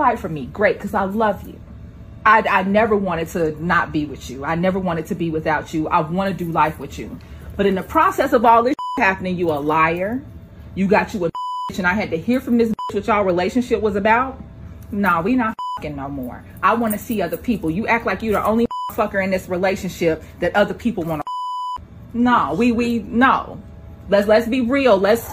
fight 0.00 0.18
for 0.18 0.30
me. 0.30 0.46
Great, 0.46 0.78
because 0.78 0.94
I 0.94 1.04
love 1.04 1.46
you. 1.46 1.60
I, 2.24 2.40
I 2.48 2.62
never 2.62 2.96
wanted 2.96 3.28
to 3.28 3.62
not 3.62 3.92
be 3.92 4.06
with 4.06 4.30
you. 4.30 4.46
I 4.46 4.54
never 4.54 4.78
wanted 4.78 5.04
to 5.06 5.14
be 5.14 5.28
without 5.28 5.74
you. 5.74 5.88
I 5.88 6.00
want 6.00 6.36
to 6.36 6.44
do 6.44 6.50
life 6.50 6.78
with 6.78 6.98
you. 6.98 7.18
But 7.54 7.66
in 7.66 7.74
the 7.74 7.82
process 7.82 8.32
of 8.32 8.46
all 8.46 8.62
this 8.62 8.74
happening, 8.96 9.36
you 9.36 9.50
a 9.50 9.60
liar. 9.60 10.22
You 10.74 10.88
got 10.88 11.12
you 11.12 11.26
a 11.26 11.30
and 11.76 11.86
I 11.86 11.92
had 11.92 12.10
to 12.12 12.16
hear 12.16 12.40
from 12.40 12.56
this 12.56 12.72
what 12.92 13.06
y'all 13.06 13.24
relationship 13.24 13.82
was 13.82 13.94
about. 13.94 14.42
Nah, 14.90 15.20
we 15.20 15.36
not 15.36 15.54
no 15.82 16.08
more. 16.08 16.42
I 16.62 16.74
want 16.74 16.94
to 16.94 16.98
see 16.98 17.20
other 17.20 17.36
people. 17.36 17.70
You 17.70 17.86
act 17.86 18.06
like 18.06 18.22
you're 18.22 18.40
the 18.40 18.44
only 18.44 18.66
fucker 18.92 19.22
in 19.22 19.30
this 19.30 19.50
relationship 19.50 20.24
that 20.38 20.56
other 20.56 20.72
people 20.72 21.04
want 21.04 21.20
to. 21.20 21.82
No, 22.14 22.54
we 22.54 22.72
we 22.72 23.00
no. 23.00 23.60
Let's 24.08 24.26
let's 24.26 24.48
be 24.48 24.62
real. 24.62 24.96
Let's. 24.96 25.30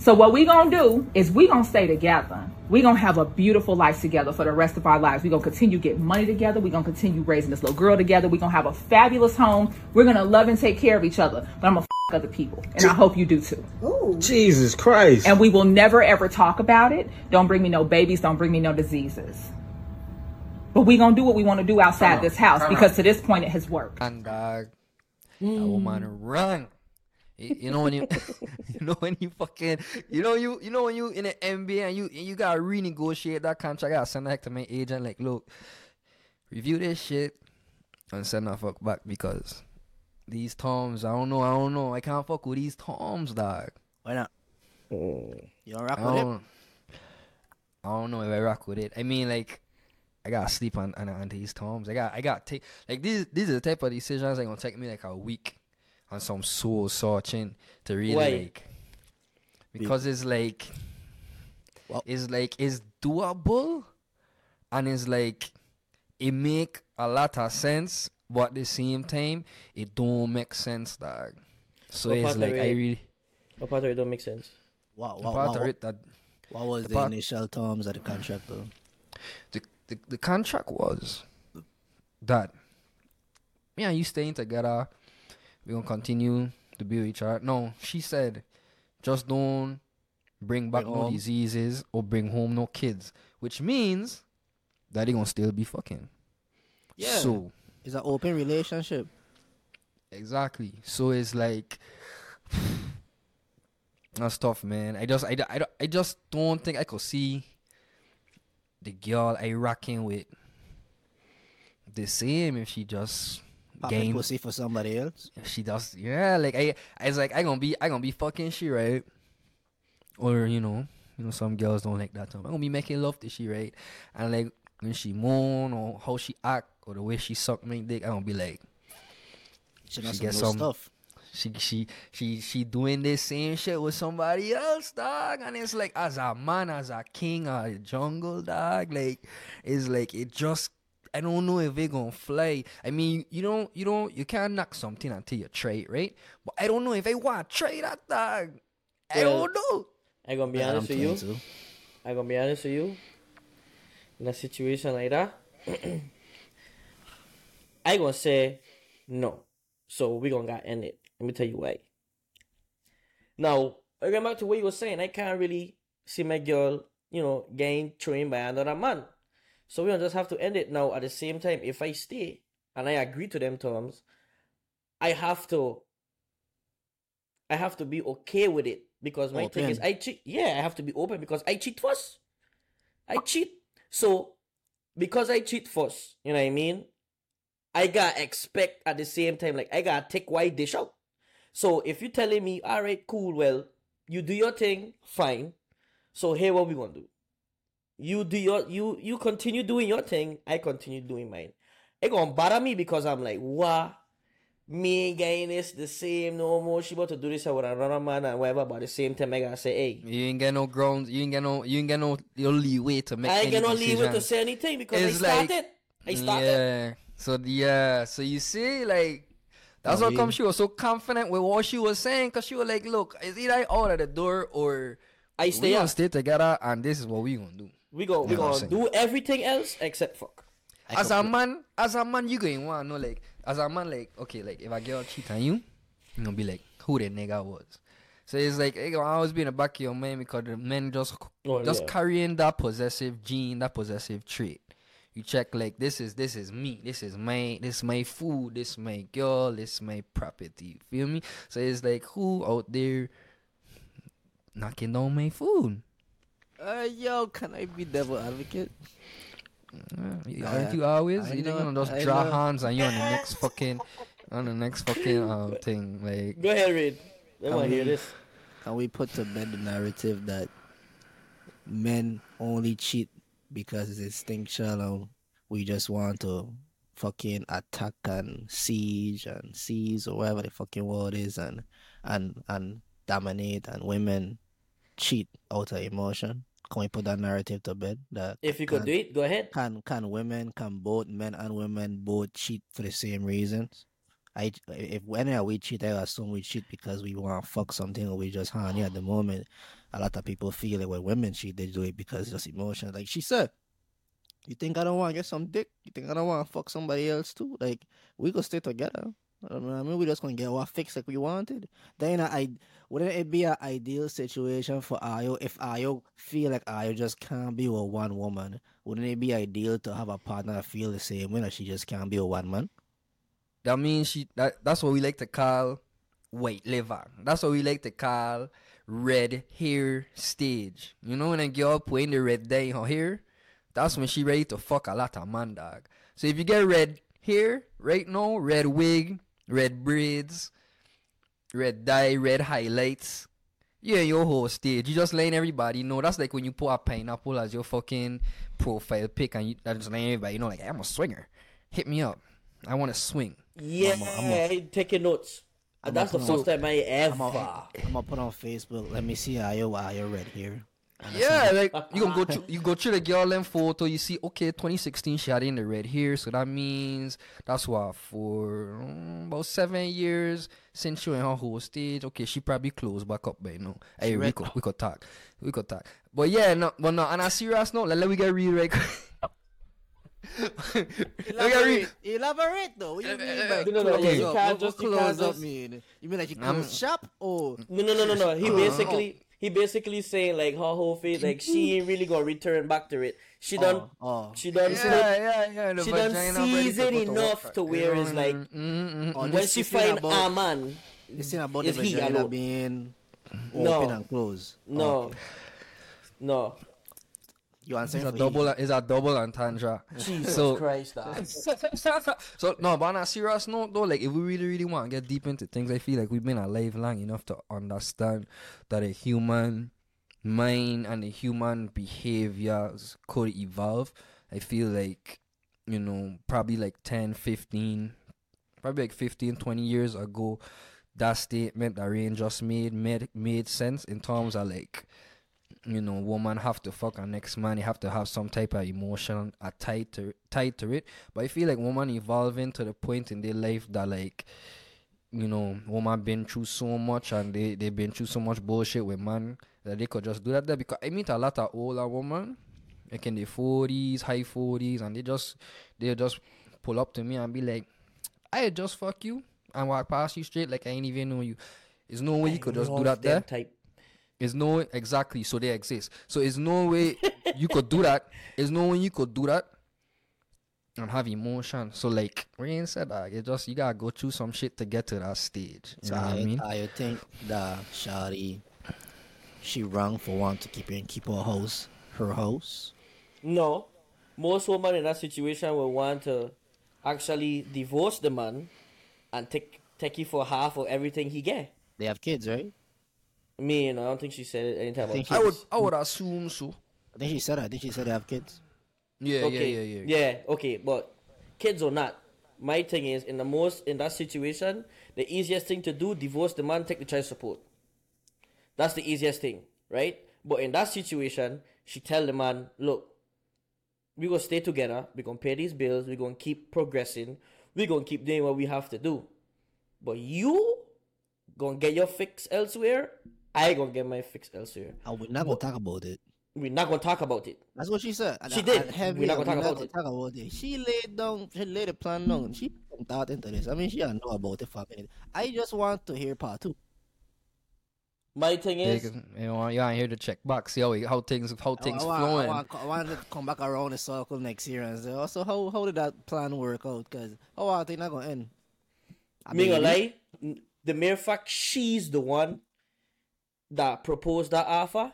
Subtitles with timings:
[0.00, 2.42] So what we gonna do is we gonna stay together.
[2.70, 5.22] We gonna have a beautiful life together for the rest of our lives.
[5.22, 6.58] We gonna continue getting money together.
[6.58, 8.26] We gonna continue raising this little girl together.
[8.26, 9.74] We gonna have a fabulous home.
[9.92, 11.46] We're gonna love and take care of each other.
[11.60, 13.62] But I'm gonna f- other people, and I hope you do too.
[13.84, 14.16] Ooh.
[14.18, 15.28] Jesus Christ!
[15.28, 17.08] And we will never ever talk about it.
[17.30, 18.22] Don't bring me no babies.
[18.22, 19.50] Don't bring me no diseases.
[20.72, 23.20] But we gonna do what we want to do outside this house because to this
[23.20, 24.00] point it has worked.
[24.00, 24.68] And dog,
[25.42, 25.62] mm.
[25.62, 26.68] a woman run.
[27.40, 28.06] You know when you,
[28.68, 29.78] you know when you fucking,
[30.10, 33.42] you know you, you know when you in the NBA and you you gotta renegotiate
[33.42, 33.92] that contract.
[33.92, 35.04] I gotta send that to my agent.
[35.04, 35.48] Like, look,
[36.50, 37.34] review this shit
[38.12, 39.62] and send that fuck back because
[40.28, 43.70] these toms, I don't know, I don't know, I can't fuck with these toms, dog.
[44.02, 44.30] Why not?
[44.92, 45.48] Mm.
[45.64, 46.40] You don't rock I with don't, it?
[47.84, 48.92] I don't know if I rock with it.
[48.96, 49.60] I mean, like,
[50.26, 51.88] I gotta sleep on, on, on these toms.
[51.88, 54.58] I got I got take like these these are the type of decisions that gonna
[54.58, 55.56] take me like a week
[56.10, 58.28] on some soul searching to really Why?
[58.30, 58.66] like
[59.72, 60.66] because it's like
[61.88, 63.84] Well- it's like it's doable
[64.72, 65.52] and it's like
[66.18, 69.44] it make a lot of sense but at the same time
[69.74, 71.32] it don't make sense dog.
[71.90, 73.00] So What it's part of like I really
[73.58, 74.50] What part of it don't make sense?
[74.94, 75.96] What, the what, part what, of it that
[76.50, 78.64] what was the the, part- initial terms of the contract though?
[79.52, 81.22] the, the, the contract was
[82.22, 82.52] that
[83.76, 84.88] me and you staying together,
[85.66, 87.40] we're gonna continue to be with each other.
[87.42, 88.42] No, she said,
[89.02, 89.80] just don't
[90.42, 91.12] bring back Bring no home.
[91.12, 94.22] diseases or bring home no kids, which means
[94.90, 96.08] that they gonna still be fucking.
[96.96, 97.16] Yeah.
[97.18, 97.50] So
[97.84, 99.06] It's an open relationship.
[100.10, 100.72] exactly.
[100.82, 101.78] So it's like
[104.14, 104.96] that's tough, man.
[104.96, 107.44] I just I, I, don't- I just don't think I could see
[108.82, 110.24] the girl I rocking with
[111.92, 113.40] the same if she just
[113.80, 115.30] Popping game pussy for somebody else.
[115.36, 118.10] if she does yeah like I I was like I gonna be I gonna be
[118.10, 119.02] fucking she right
[120.18, 120.86] or you know
[121.16, 122.42] you know some girls don't like that term.
[122.44, 123.74] I'm gonna be making love to she right
[124.14, 127.78] and like when she moan or how she act or the way she suck my
[127.78, 128.60] dick I'm gonna be like
[129.88, 130.90] She She some get some- stuff.
[131.32, 135.40] she she she she doing this same shit with somebody else, dog.
[135.42, 138.92] And it's like as a man, as a king of the jungle, dog.
[138.92, 139.22] Like
[139.64, 140.70] it's like it just
[141.12, 142.64] I don't know if it gonna fly.
[142.84, 146.14] I mean, you don't you don't you can't knock something until you try it, right?
[146.44, 148.58] But I don't know if I want to try that, dog.
[149.10, 149.86] I Well, don't know.
[150.26, 151.08] I gonna be Yeah, I'm honest with you.
[151.08, 151.36] playing too.
[152.04, 152.96] I gonna be honest with you.
[154.20, 155.34] In a situation like that,
[157.84, 158.60] I gonna say
[159.08, 159.44] no.
[159.88, 160.98] So we gonna got end it.
[161.18, 161.78] Let me tell you why.
[163.38, 166.84] Now, I'm going back to what you were saying, I can't really see my girl,
[167.10, 169.04] you know, getting trained by another man.
[169.70, 170.92] So we gonna just have to end it now.
[170.92, 172.40] At the same time, if I stay
[172.74, 174.02] and I agree to them terms,
[175.00, 175.82] I have to.
[177.48, 180.22] I have to be okay with it because my thing is I cheat.
[180.24, 182.18] Yeah, I have to be open because I cheat first.
[183.08, 183.52] I cheat.
[183.90, 184.32] So
[184.98, 186.86] because I cheat first, you know what I mean?
[187.72, 190.94] I gotta expect at the same time, like I gotta take white dish out.
[191.52, 193.66] So if you're telling me, all right, cool, well,
[194.08, 195.52] you do your thing, fine.
[196.12, 197.08] So here what we gonna do.
[198.00, 201.52] You do your you you continue doing your thing, I continue doing mine.
[202.00, 203.96] It gonna bother me because I'm like, what?
[204.68, 206.80] Me ain't getting this the same no more.
[206.80, 209.34] She about to do this with another man and whatever, but at the same time
[209.34, 211.10] I gotta say, hey, You ain't get no grounds.
[211.10, 211.64] You ain't get no.
[211.64, 213.32] You ain't get no your leeway to make.
[213.32, 215.66] I ain't get no leeway to say anything because It's I like- started.
[216.06, 216.46] I started.
[216.46, 216.94] Yeah.
[217.16, 218.04] So yeah.
[218.04, 219.28] So you see, like
[219.82, 222.68] that's how come she was so confident with what she was saying, cause she was
[222.68, 224.98] like, "Look, is either I out of the door or
[225.38, 228.22] I stay we gonna stay together, and this is what we gonna do." We go
[228.22, 230.44] we Yeah, gonna do everything else except fuck.
[230.88, 233.68] I as a put- man, as a man, you going want know like, as a
[233.68, 235.54] man, like, okay, like if a girl cheat on you,
[236.16, 237.64] you gonna be like, who the nigga was.
[238.26, 240.56] So it's like it gonna always be in the back of your mind because the
[240.56, 241.14] men just
[241.46, 241.86] Oh, just yeah.
[241.88, 244.60] carrying that possessive gene, that possessive trait.
[245.14, 248.54] You check like this is this is me, this is my this is my food,
[248.54, 250.66] this is my girl, this is my property.
[250.66, 251.22] You feel me?
[251.48, 253.08] So it's like who out there
[254.54, 255.82] knocking down my food?
[256.60, 258.70] Uh, yo, can I be devil advocate?
[259.96, 260.16] Uh,
[260.46, 261.30] aren't you always?
[261.30, 262.30] I you know, think gonna I draw know.
[262.30, 263.80] hands and you on the next fucking
[264.32, 266.98] on the next fucking um thing like Go ahead, Reed.
[267.40, 268.06] I Can wanna hear we- this.
[268.64, 270.48] Can we put to bed the narrative that
[271.66, 273.08] men only cheat
[273.52, 275.08] because it's instinctual and
[275.48, 276.52] we just want to
[276.96, 281.62] fucking attack and siege and seize or whatever the fucking word is and
[282.04, 284.36] and and dominate and women
[284.98, 286.44] cheat out of emotion.
[286.70, 287.98] Can we put that narrative to bed?
[288.12, 289.50] That If you could do it, go ahead.
[289.52, 293.86] can can women can both men and women both cheat for the same reasons?
[294.36, 298.06] I if whenever we cheat, I assume we cheat because we want to fuck something
[298.08, 299.48] or we just horny at the moment.
[299.92, 302.46] A lot of people feel like when women cheat, they do it because it's just
[302.46, 302.92] emotion.
[302.92, 303.50] Like she said,
[304.46, 305.68] you think I don't want to get some dick?
[305.82, 307.56] You think I don't want to fuck somebody else too?
[307.60, 307.84] Like
[308.16, 309.12] we could stay together.
[309.48, 309.54] I.
[309.56, 311.68] I mean, we just gonna get our fix like we wanted.
[311.98, 312.50] Then I
[312.90, 317.56] wouldn't it be an ideal situation for Ayo if Ayo feel like Ayo just can't
[317.56, 318.60] be with one woman?
[318.84, 321.64] Wouldn't it be ideal to have a partner that feel the same way that she
[321.64, 322.68] just can't be with one man?
[323.62, 324.26] That means she.
[324.34, 325.80] That, that's what we like to call
[326.30, 327.06] white liver.
[327.22, 328.48] That's what we like to call
[328.88, 330.96] red hair stage.
[331.00, 333.22] You know when a girl putting the red dye in her hair,
[333.72, 335.86] that's when she ready to fuck a lot of man dog.
[336.16, 340.50] So if you get red hair right now, red wig, red braids,
[341.54, 343.26] red dye, red highlights.
[343.82, 344.88] You in your whole stage.
[344.88, 346.00] You just letting everybody know.
[346.02, 348.20] That's like when you put a pineapple as your fucking
[348.58, 351.28] profile pic and you that just letting everybody know like I'm a swinger.
[351.70, 352.20] Hit me up.
[352.66, 353.36] I want to swing.
[353.58, 355.42] Yeah, I'm a- taking notes.
[355.82, 357.12] I'm That's the first time I ever.
[357.14, 357.32] I'm
[357.92, 358.90] gonna, put on Facebook.
[358.92, 360.62] Let me see how Ayo Ayo red here.
[361.16, 363.84] Yeah, like you gonna go through, you go through the girl and photo.
[363.86, 367.94] You see, okay, 2016 she had in the red hair, so that means that's what
[367.96, 372.04] for mm, about seven years since she in her whole stage.
[372.04, 373.76] Okay, she probably closed back up by now.
[373.98, 375.04] Hey, we red could we could talk,
[375.40, 375.84] we could talk.
[376.14, 377.04] But yeah, no, but no.
[377.04, 378.72] On a serious note, let, let me get real right.
[380.38, 381.88] let me get real.
[382.02, 382.94] elaborate though.
[382.94, 384.34] What do you mean by No, no, no, close yeah, you up?
[384.34, 385.82] can't just- what you close can't up just- mean?
[386.00, 388.36] You mean like you I'm- shop or No, no, no, no, no.
[388.36, 388.56] He Uh-huh.
[388.56, 392.88] basically he basically saying like her whole face, like she ain't really gonna return back
[392.90, 393.16] to it.
[393.40, 394.32] She done, Oh, oh.
[394.34, 395.72] she done, Yeah, slip- yeah, yeah.
[395.72, 399.28] the she done vagina ready season enough to where it's like Mm, mm, mm, Oh,
[399.28, 400.76] when she find about- a man,
[401.08, 402.30] This thing about Is the he vagina alone?
[402.30, 402.94] being
[403.54, 403.74] No.
[403.74, 404.54] open and closed.
[404.66, 405.10] no, Oh,
[406.20, 406.54] no.
[407.70, 408.48] You answering It's a for double.
[408.48, 409.82] It's a double entendre.
[409.98, 411.24] Jesus So- Christ, dog.
[411.24, 415.00] so no, but on a serious note though, like if we really, really want to
[415.00, 418.26] get deep into things, I feel like we've been alive long enough to understand
[418.68, 419.70] that a human
[420.22, 423.92] mind and the human behaviors could evolve.
[424.32, 425.20] I feel like,
[425.66, 427.92] you know, probably like 10, 15,
[428.62, 430.38] probably like 15, 20 years ago,
[430.96, 434.84] that statement that Rain just made made made sense in terms of like
[435.66, 438.54] you know, woman have to fuck her next man, you have to have some type
[438.54, 440.86] of emotion uh, tied to tied to it.
[441.14, 444.24] But I feel like woman evolving to the point in their life that like
[445.12, 448.84] you know, woman been through so much and they they been through so much bullshit
[448.84, 451.50] with man that they could just do that there because I meet a lot of
[451.52, 452.36] older women
[452.90, 455.36] like in their forties, high forties, and they just
[455.78, 456.20] they just
[456.62, 457.64] pull up to me and be like,
[458.32, 459.22] I just fuck you
[459.54, 461.36] and walk past you straight like I ain't even know you.
[461.88, 463.20] There's no way you could just do that there.
[463.20, 463.52] Type.
[464.20, 465.90] There's no exactly so they exist.
[466.06, 466.96] So there's no way
[467.36, 468.08] you could do that.
[468.36, 469.46] There's no way you could do that
[470.76, 471.72] and have emotion.
[471.72, 474.64] So like Rain said ah, that it just you gotta go through some shit to
[474.66, 475.76] get to that stage.
[475.82, 476.40] You So know what I I, mean?
[476.40, 478.40] I think that Shadi,
[479.42, 481.68] she wrong for want to keep her keep her house,
[481.98, 482.72] her house.
[483.22, 483.66] No,
[484.16, 486.32] most women in that situation will want to
[486.84, 488.48] actually divorce the man
[489.12, 491.52] and take take you for half of everything he get.
[491.78, 492.52] They have kids, right?
[493.40, 495.20] Me, you I don't think she said it anytime about think kids.
[495.20, 496.54] I would I would assume so.
[496.94, 497.38] I think she said.
[497.38, 498.40] I think she said they have kids.
[499.00, 499.98] Yeah, okay, yeah, yeah, yeah.
[499.98, 500.94] yeah, okay, but
[501.38, 501.96] kids or not,
[502.38, 506.34] my thing is in the most in that situation, the easiest thing to do, divorce
[506.34, 507.38] the man, take the child support.
[508.56, 509.98] That's the easiest thing, right?
[510.22, 512.88] But in that situation, she tell the man, look,
[513.96, 517.16] we gonna stay together, we gonna pay these bills, we gonna keep progressing,
[517.54, 519.06] we gonna keep doing what we have to do.
[519.82, 520.58] But you
[521.38, 522.90] gonna get your fix elsewhere,
[523.34, 524.74] I gonna get my fix elsewhere.
[524.84, 526.00] And we're not gonna talk about it.
[526.34, 527.42] We're not gonna talk about it.
[527.56, 528.18] That's what she said.
[528.30, 528.70] She and did.
[528.70, 529.72] heavy, We're not gonna talk we're about it.
[529.72, 530.32] talk about it.
[530.32, 531.28] She laid down.
[531.34, 532.32] She laid a plan down.
[532.32, 533.48] She put thought into this.
[533.48, 534.48] I mean, she don't know about it.
[534.48, 534.90] Fucking it.
[535.14, 536.54] I just want to hear part two.
[538.16, 540.72] My thing Yeah, is 'cause, you know, you ain't here to check box, see how
[540.88, 542.26] how things how things I, want, flowing.
[542.26, 545.22] I, want, I want to come back around the circle next year and say, also,
[545.24, 546.90] how how did that plan work out?
[546.90, 548.28] Because how are things not gonna end?
[549.24, 552.40] I Me gonna mean, lie, n- the mere fact she's the one
[553.52, 554.92] that proposed that offer,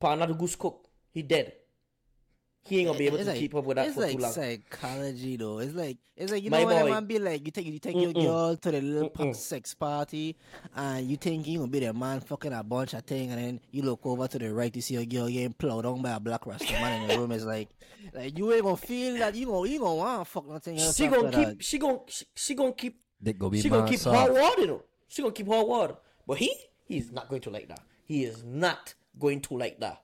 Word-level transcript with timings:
Partner 0.00 0.26
the 0.26 0.34
goose 0.34 0.56
cook, 0.56 0.88
he 1.12 1.22
dead. 1.22 1.52
he 2.64 2.78
ain't 2.80 2.88
gonna 2.88 2.98
be 2.98 3.06
able 3.06 3.16
It's 3.18 3.26
to 3.26 3.30
like- 3.32 3.38
keep 3.40 3.54
up 3.54 3.64
with 3.64 3.76
that 3.76 3.86
it's 3.86 3.94
for 3.94 4.00
like 4.02 4.12
too 4.16 4.18
long. 4.18 4.32
psychology 4.32 5.36
though. 5.36 5.58
It's 5.60 5.74
like 5.74 5.98
it's 6.16 6.30
like 6.32 6.42
you 6.42 6.50
My 6.50 6.60
know 6.60 6.66
when 6.66 6.76
a 6.76 6.80
boy. 6.84 6.90
man 6.90 7.06
be 7.06 7.18
like 7.20 7.44
you 7.44 7.50
take 7.52 7.66
you 7.66 7.78
take 7.78 7.94
your 7.96 8.12
Mm-mm. 8.12 8.22
girl 8.24 8.56
to 8.56 8.70
the 8.72 8.80
little 8.80 9.10
punk 9.10 9.34
sex 9.36 9.74
party 9.74 10.36
and 10.74 11.08
you 11.08 11.16
think 11.16 11.46
you 11.46 11.58
gonna 11.58 11.70
be 11.70 11.80
the 11.80 11.92
man 11.92 12.20
fucking 12.20 12.52
a 12.52 12.62
bunch 12.64 12.94
of 12.94 13.02
thing 13.04 13.30
and 13.30 13.40
then 13.40 13.60
you 13.70 13.82
look 13.82 14.04
over 14.04 14.26
to 14.28 14.38
the 14.38 14.52
right 14.52 14.74
you 14.74 14.82
see 14.82 14.96
a 14.96 15.04
girl 15.06 15.28
getting 15.28 15.52
plowed 15.52 15.86
on 15.86 16.02
by 16.02 16.10
a 16.12 16.20
black 16.20 16.44
rasta 16.46 16.72
man 16.74 17.02
in 17.02 17.08
the 17.08 17.18
room. 17.18 17.30
It's 17.32 17.44
like 17.44 17.68
like 18.12 18.36
you 18.36 18.52
ain't 18.52 18.62
gonna 18.64 18.76
feel 18.76 19.18
that 19.18 19.34
you 19.36 19.46
gonna 19.46 19.68
you 19.68 19.78
gonna 19.80 19.94
want 19.94 20.26
fuck 20.28 20.48
nothing 20.48 20.78
else. 20.80 20.96
She 20.96 21.06
gonna 21.08 21.30
keep. 21.30 21.46
that. 21.48 21.64
She 21.64 21.78
gonna. 21.78 21.98
She, 22.08 22.24
she 22.34 22.54
gonna 22.54 22.72
keep. 22.72 23.00
They 23.20 23.32
go 23.34 23.48
be 23.50 23.60
She 23.60 23.68
gonna 23.68 23.88
keep 23.88 23.98
soft. 24.00 24.16
hot 24.16 24.32
water. 24.32 24.60
You 24.60 24.66
know. 24.66 24.82
She 25.08 25.22
gonna 25.22 25.34
keep 25.34 25.46
hot 25.48 25.68
water. 25.68 25.96
But 26.26 26.38
he, 26.38 26.54
he's 26.92 27.10
not 27.12 27.28
going 27.28 27.42
to 27.42 27.50
like 27.50 27.68
that. 27.68 27.80
He 28.04 28.24
is 28.24 28.42
not 28.44 28.94
going 29.18 29.40
to 29.42 29.54
like 29.54 29.80
that. 29.80 30.02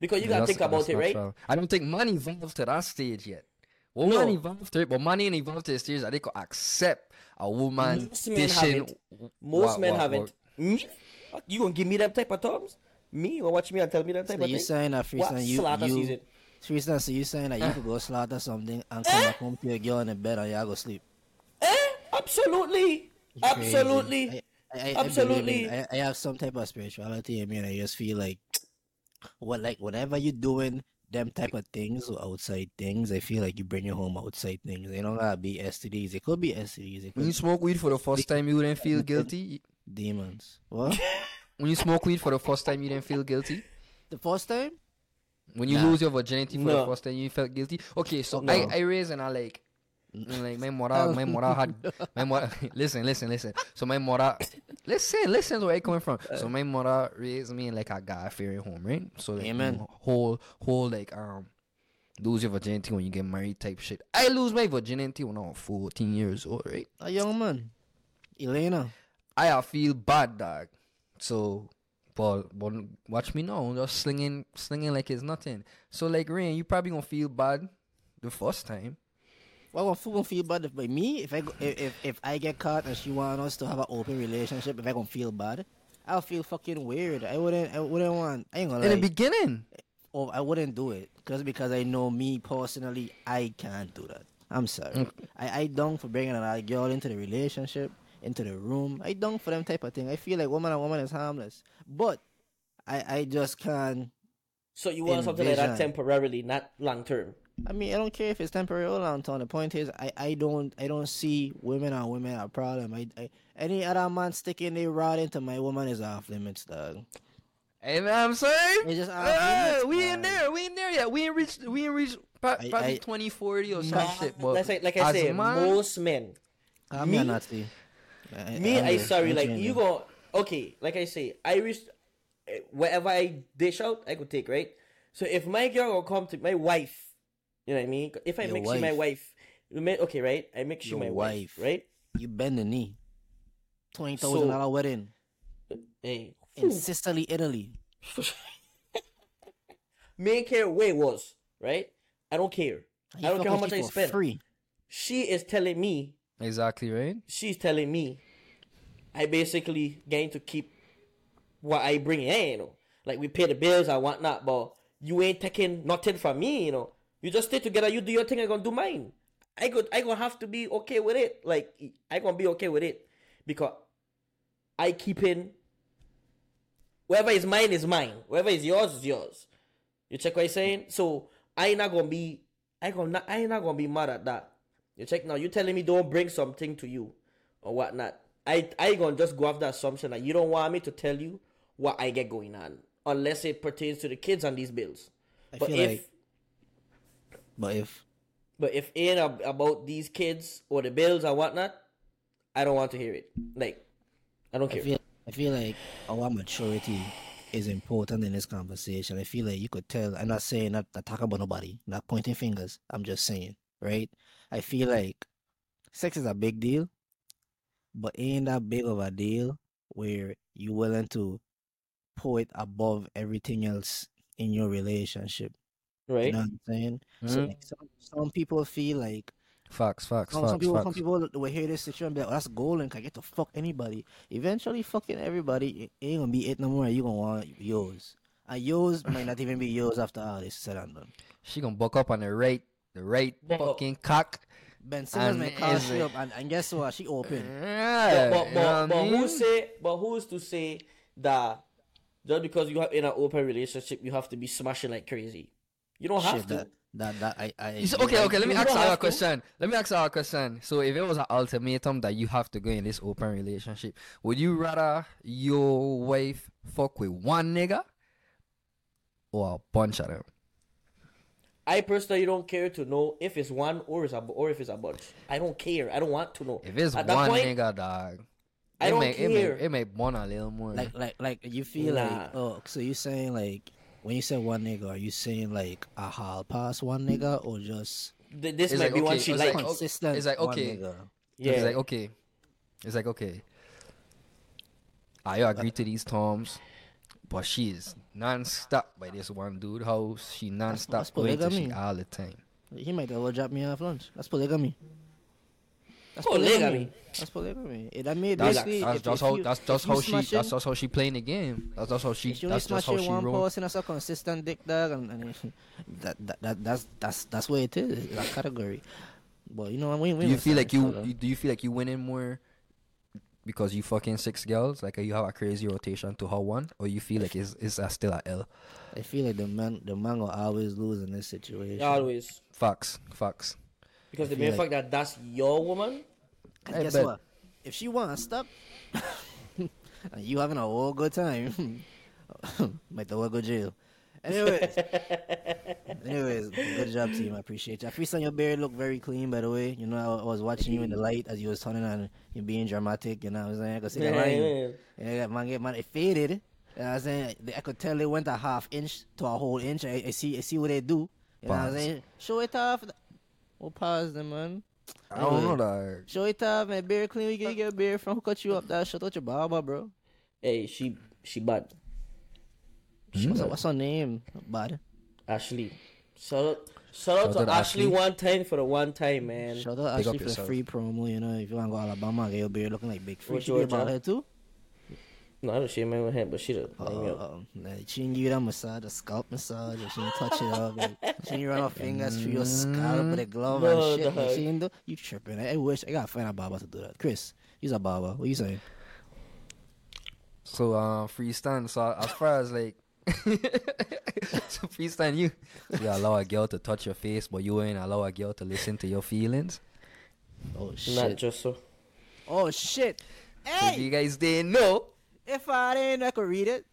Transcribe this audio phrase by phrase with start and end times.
[0.00, 1.14] Because you Yeah, gotta that's- think about it, right?
[1.14, 1.34] natural.
[1.48, 3.44] I don't think money evolved to that stage yet.
[3.94, 4.18] Well, No.
[4.18, 7.12] money evolved to it, but money ain't evolved to the stage that they could accept
[7.38, 8.70] a woman Most men dishing.
[8.72, 8.98] haven't.
[9.42, 10.20] Most what- men what- haven't.
[10.20, 10.86] what- Me?
[11.46, 12.76] You gonna give me that type of terms?
[13.12, 13.40] Me?
[13.42, 14.64] Or watch me and tell me that type So of you thing?
[14.64, 16.20] saying that What you slaughter you season?
[16.62, 19.66] freestyle so you saying that you could go slaughter something and come back home to
[19.68, 21.02] your girl in the bed and y'all go sleep.
[21.62, 21.76] Eh?
[22.12, 23.10] Absolutely.
[23.42, 24.42] Absolutely.
[24.74, 25.68] I, I, I, Absolutely.
[25.68, 28.38] I, in- I, I have some type of spirituality I mean, I just feel like,
[29.38, 33.58] what like whatever you're doing, them type of things or outside things, I feel like
[33.58, 34.90] you bring your home outside things.
[34.90, 36.14] They don't gotta be STDs.
[36.14, 37.04] It could be STDs.
[37.06, 39.62] It When you smoke weed for the first time, you wouldn't feel guilty.
[39.92, 40.60] demons.
[40.68, 40.98] What?
[41.56, 43.64] When you smoke weed for the first time, you didn't feel guilty.
[44.10, 44.70] the first time?
[45.54, 45.86] When you Nah.
[45.88, 47.80] lose your virginity for the first time, you felt guilty.
[47.96, 48.52] Okay, so No.
[48.52, 49.60] I I raised and I like.
[50.14, 51.74] And, Like my mother, my mother had
[52.16, 52.50] my mother.
[52.74, 53.52] listen, listen, listen.
[53.74, 54.36] So my mother,
[54.86, 56.18] listen, listen to where I coming from.
[56.36, 59.02] So my mother raised me in like a God fearing home, right?
[59.18, 59.78] So like, you Amen.
[59.78, 61.46] know, whole whole like um
[62.20, 64.02] lose your virginity when you get married type shit.
[64.12, 66.88] I lose my virginity when I was fourteen years old, right?
[67.00, 67.70] A young man,
[68.40, 68.88] Elena.
[69.36, 70.68] I uh, feel bad, dog.
[71.20, 71.70] So,
[72.14, 72.72] but but
[73.08, 75.64] watch me now, just slinging slinging like it's nothing.
[75.90, 77.68] So like Rain, you probably gonna feel bad
[78.20, 78.96] the first time.
[79.72, 82.38] Well, I'm gonna feel bad if by me if I go, if, if if I
[82.38, 84.78] get caught and she want us to have an open relationship.
[84.78, 85.66] If I gonna feel bad,
[86.06, 87.22] I'll feel fucking weird.
[87.24, 87.74] I wouldn't.
[87.74, 88.46] I wouldn't want.
[88.52, 88.94] I ain't gonna In lie.
[88.96, 89.64] the beginning,
[90.14, 94.22] oh, I wouldn't do it just because I know me personally, I can't do that.
[94.50, 94.94] I'm sorry.
[94.94, 95.10] Mm.
[95.36, 99.02] I I don't for bringing another girl into the relationship, into the room.
[99.04, 100.08] I don't for them type of thing.
[100.08, 102.20] I feel like woman and woman is harmless, but
[102.86, 104.08] I I just can't.
[104.72, 107.34] So you want something like that temporarily, not long term.
[107.66, 109.40] I mean, I don't care if it's temporary or long term.
[109.40, 112.94] The point is, I, I don't I don't see women and women a problem.
[112.94, 117.04] I, I any other man sticking their rod into my woman is off limits, dog.
[117.80, 120.22] hey man, I'm saying, It's just off Hey, limits, we in man.
[120.22, 121.10] there, we in there yet.
[121.12, 124.38] We ain't reached, we ain't reached pro- I- probably I- 2040 or some shit.
[124.38, 126.34] But That's like, like I as a said, man, most men.
[126.90, 127.66] I'm Me- a Nazi.
[128.36, 131.58] I, Me, I'm I sorry, like you go okay, like I say, I
[132.46, 134.70] eh, whatever I dish out, I could take, right?
[135.12, 137.07] So if my girl will come to my wife,
[137.68, 138.12] you know what I mean?
[138.24, 138.96] If I Your make she my wife.
[138.96, 139.34] wife,
[139.68, 140.46] you may- okay, right?
[140.56, 141.58] I make she Your my wife, wife.
[141.60, 141.82] right?
[142.16, 142.96] You bend the knee.
[143.94, 145.08] Twenty thousand dollar wedding
[146.02, 147.72] Hey, in Sicily, Italy.
[150.16, 151.88] me ain't care where it was, right?
[152.32, 152.84] I don't care.
[153.18, 154.10] You I don't care how much I for spend.
[154.12, 154.40] Free.
[154.88, 157.16] She is telling me, exactly right.
[157.26, 158.18] she's telling me,
[159.14, 160.72] I basically going to keep
[161.60, 162.72] what I bring in, you know.
[163.04, 166.72] Like we pay the bills and whatnot, but you ain't taking nothing from me, you
[166.72, 166.92] know.
[167.20, 169.12] You just stay together, you do your thing, I gonna do mine.
[169.56, 171.40] I could I gonna have to be okay with it.
[171.44, 171.72] Like
[172.10, 173.08] I gonna be okay with it.
[173.46, 173.72] Because
[174.78, 175.50] I keep in
[177.06, 178.12] whatever is mine is mine.
[178.28, 179.46] Whatever is yours is yours.
[180.10, 180.84] You check what I'm saying?
[180.88, 182.40] So I not gonna be
[182.80, 184.52] I gonna not, I ain't not gonna be mad at that.
[184.96, 187.12] You check now, you telling me don't bring something to you
[187.62, 188.16] or whatnot.
[188.46, 191.16] I I gonna just go off the assumption that you don't want me to tell
[191.16, 191.40] you
[191.76, 192.78] what I get going on.
[193.06, 195.10] Unless it pertains to the kids on these bills.
[195.52, 196.10] I but feel if like-
[197.58, 198.06] But if
[198.58, 201.74] but if it ain't about these kids or the bills or whatnot,
[202.54, 203.30] I don't want to hear it.
[203.54, 203.84] Like
[204.52, 204.82] I don't I care.
[204.82, 205.76] feel I feel like
[206.08, 207.00] our maturity
[207.52, 209.18] is important in this conversation.
[209.18, 210.16] I feel like you could tell.
[210.16, 212.78] I'm not saying not, not talk about nobody, not pointing fingers.
[212.90, 214.10] I'm just saying, right?
[214.50, 215.26] I feel like
[215.92, 216.88] sex is a big deal,
[217.94, 219.58] but ain't that big of a deal
[219.90, 221.40] where you willing to
[222.16, 224.06] put it above everything else
[224.38, 225.52] in your relationship.
[226.08, 227.00] You know what I'm saying?
[227.26, 227.48] So Mhm.
[227.48, 229.32] like, some, some people feel like
[229.70, 230.96] Facts, facts, some, facts, some people, some facts.
[230.96, 232.88] people will hear this situation and be like, oh, that's golden.
[232.88, 234.04] Can I get to fuck anybody?
[234.30, 236.88] Eventually, fucking everybody it ain't gonna be it no more.
[236.88, 238.16] You gonna want yours.
[238.48, 241.12] And yours might not even be yours after all this is said and done.
[241.42, 242.62] She gonna buck up on the right,
[242.94, 243.66] the right Buck up.
[243.68, 244.40] fucking cock.
[244.82, 246.94] Ben Simmons And may call she up, and, and guess what?
[246.94, 247.44] She open.
[247.60, 249.20] Yeah, but but, you know but, but I mean?
[249.20, 250.80] who say but who's to say
[251.18, 251.62] that
[252.26, 255.50] just because you have in an open relationship you have to be smashing like crazy?
[255.98, 256.54] You don't have Shit, to.
[256.54, 257.74] that, that, that, I, I.
[257.78, 258.38] You say- okay, okay.
[258.38, 258.96] Let me ask don't you a have to.
[258.98, 259.42] question.
[259.58, 260.60] Let me ask you a question.
[260.62, 263.96] So, if it was an ultimatum that you have to go in this open relationship,
[264.22, 267.82] would you rather your wife fuck with one nigga
[269.32, 270.22] or a bunch of them?
[271.66, 274.70] I personally don't care to know if it's one or it's a or if it's
[274.70, 275.02] a bunch.
[275.28, 275.92] I don't care.
[275.92, 276.62] I don't want to know.
[276.64, 278.24] If it's At that one point, nigga, dog.
[278.80, 279.52] I it don't make, It care.
[279.54, 280.72] make, it may one a little more.
[280.72, 282.02] Like like like you feel Nah.
[282.04, 283.70] like oh so you're saying like
[284.02, 287.58] when you say one nigga are you saying like a hall pass one nigga or
[287.58, 289.40] just th- this It's might like, be one okay, she like.
[289.40, 290.76] like, okay, consistent it's like, one okay.
[290.76, 290.94] nigga?
[291.38, 291.52] yeah.
[291.52, 292.10] It's like okay.
[292.84, 293.42] It's like okay.
[295.26, 296.58] I agree to these terms,
[297.28, 300.32] but she is non-stop by this one dude house.
[300.34, 302.34] She non-stop that's going to she all the time.
[302.74, 304.10] He might as well drop me off lunch.
[304.14, 304.76] That's polygamy.
[306.18, 306.90] That's Polygamy.
[307.16, 307.88] That's polygamy.
[307.92, 310.10] It, I mean, That's, basically, that's if- just if how you- that's just how she
[310.10, 311.72] smashing- that's just how she playing the game.
[311.76, 313.42] That's just how she If you only that's just how smashing she one roll.
[313.44, 315.34] person, that's a consistent dick dog, and, and
[316.02, 318.04] that, that that that's that's that's what it is.
[318.10, 318.82] It's a category.
[319.48, 321.62] But you know, we, we Do you feel like you, you do you feel like
[321.62, 322.40] you winning more
[323.46, 324.82] because you fucking six girls?
[324.82, 327.78] Like you have a crazy rotation to her one, or you feel like it's it's
[327.78, 328.48] a still a L?
[328.96, 331.80] I feel like the man the man will always lose in this situation.
[331.82, 332.42] Always.
[332.52, 333.56] Facts, facts.
[334.10, 336.02] Because the feel mere like- fact that that's your woman,
[336.66, 337.04] And I guess bet.
[337.04, 337.20] what?
[337.64, 338.46] If she wants to stop,
[340.16, 341.82] you having a whole good time,
[342.90, 343.74] might the well go jail.
[344.24, 344.78] Anyways,
[346.04, 347.34] anyways, good job, team.
[347.34, 347.88] I appreciate you.
[347.88, 349.76] I feel your beard look very clean, by the way.
[349.78, 352.08] You know, I, I was watching you in the light as you was turning on,
[352.34, 353.22] you being dramatic.
[353.24, 353.76] You know what I'm saying?
[353.76, 354.42] I could see the Yeah, line.
[354.98, 355.12] yeah.
[355.14, 356.30] Yeah, man, get man, it faded.
[356.30, 356.36] You
[356.82, 357.34] know what I'm saying?
[357.56, 359.84] I could tell it went a half inch to a whole inch.
[359.84, 361.08] I, I see, I see what they do.
[361.42, 362.02] You know what I'm saying?
[362.18, 362.82] Show it off.
[363.60, 364.62] Oh, pause them, man.
[365.10, 365.56] I don't know Anyway.
[365.56, 366.02] that.
[366.06, 366.84] Show it off, man.
[366.86, 367.26] Beard clean.
[367.28, 368.66] We get, get a beard from who cut you up.
[368.68, 369.90] That shut out your barber, bro.
[370.42, 371.68] hey, she she bad.
[373.12, 373.48] What's, hmm?
[373.48, 374.22] what's her name?
[374.46, 374.78] Bad.
[375.26, 375.72] Ashley.
[376.16, 376.58] Shout out,
[376.92, 377.86] shout out Shout to to Ashley Ashley.
[377.86, 379.56] one time for the one time, man.
[379.56, 381.10] Shout out Big up Ashley for the free promo.
[381.10, 383.34] You know, if you want to go Alabama, get your beard looking like big free.
[383.36, 383.92] What She you be want, about John?
[383.94, 384.24] her too.
[385.40, 386.68] No, I don't shave my head, but she done.
[386.80, 390.42] Uh, hang nah, she didn't give you that massage, a scalp massage, she didn't touch
[390.42, 390.76] it up.
[390.76, 394.06] Like, she didn't run her fingers through your scalp with a glove No, and shit.
[394.06, 394.30] Like, dog.
[394.34, 394.68] she didn't do.
[394.86, 395.38] You tripping?
[395.38, 396.98] I, I wish I gotta find a barber to do that.
[396.98, 398.14] Chris, he's a barber.
[398.14, 398.60] What you saying?
[400.42, 401.68] So uh, freestyle.
[401.68, 402.74] So as far as like,
[403.06, 405.30] so freestyle, you
[405.80, 408.44] you allow a girl to touch your face, but you ain't allow a girl to
[408.44, 409.60] listen to your feelings.
[410.58, 411.16] Oh Not shit!
[411.16, 411.56] just so.
[412.26, 413.00] Oh shit!
[413.44, 414.86] So if Hey, you guys didn't know,
[415.28, 416.64] if I didn't, I could read it.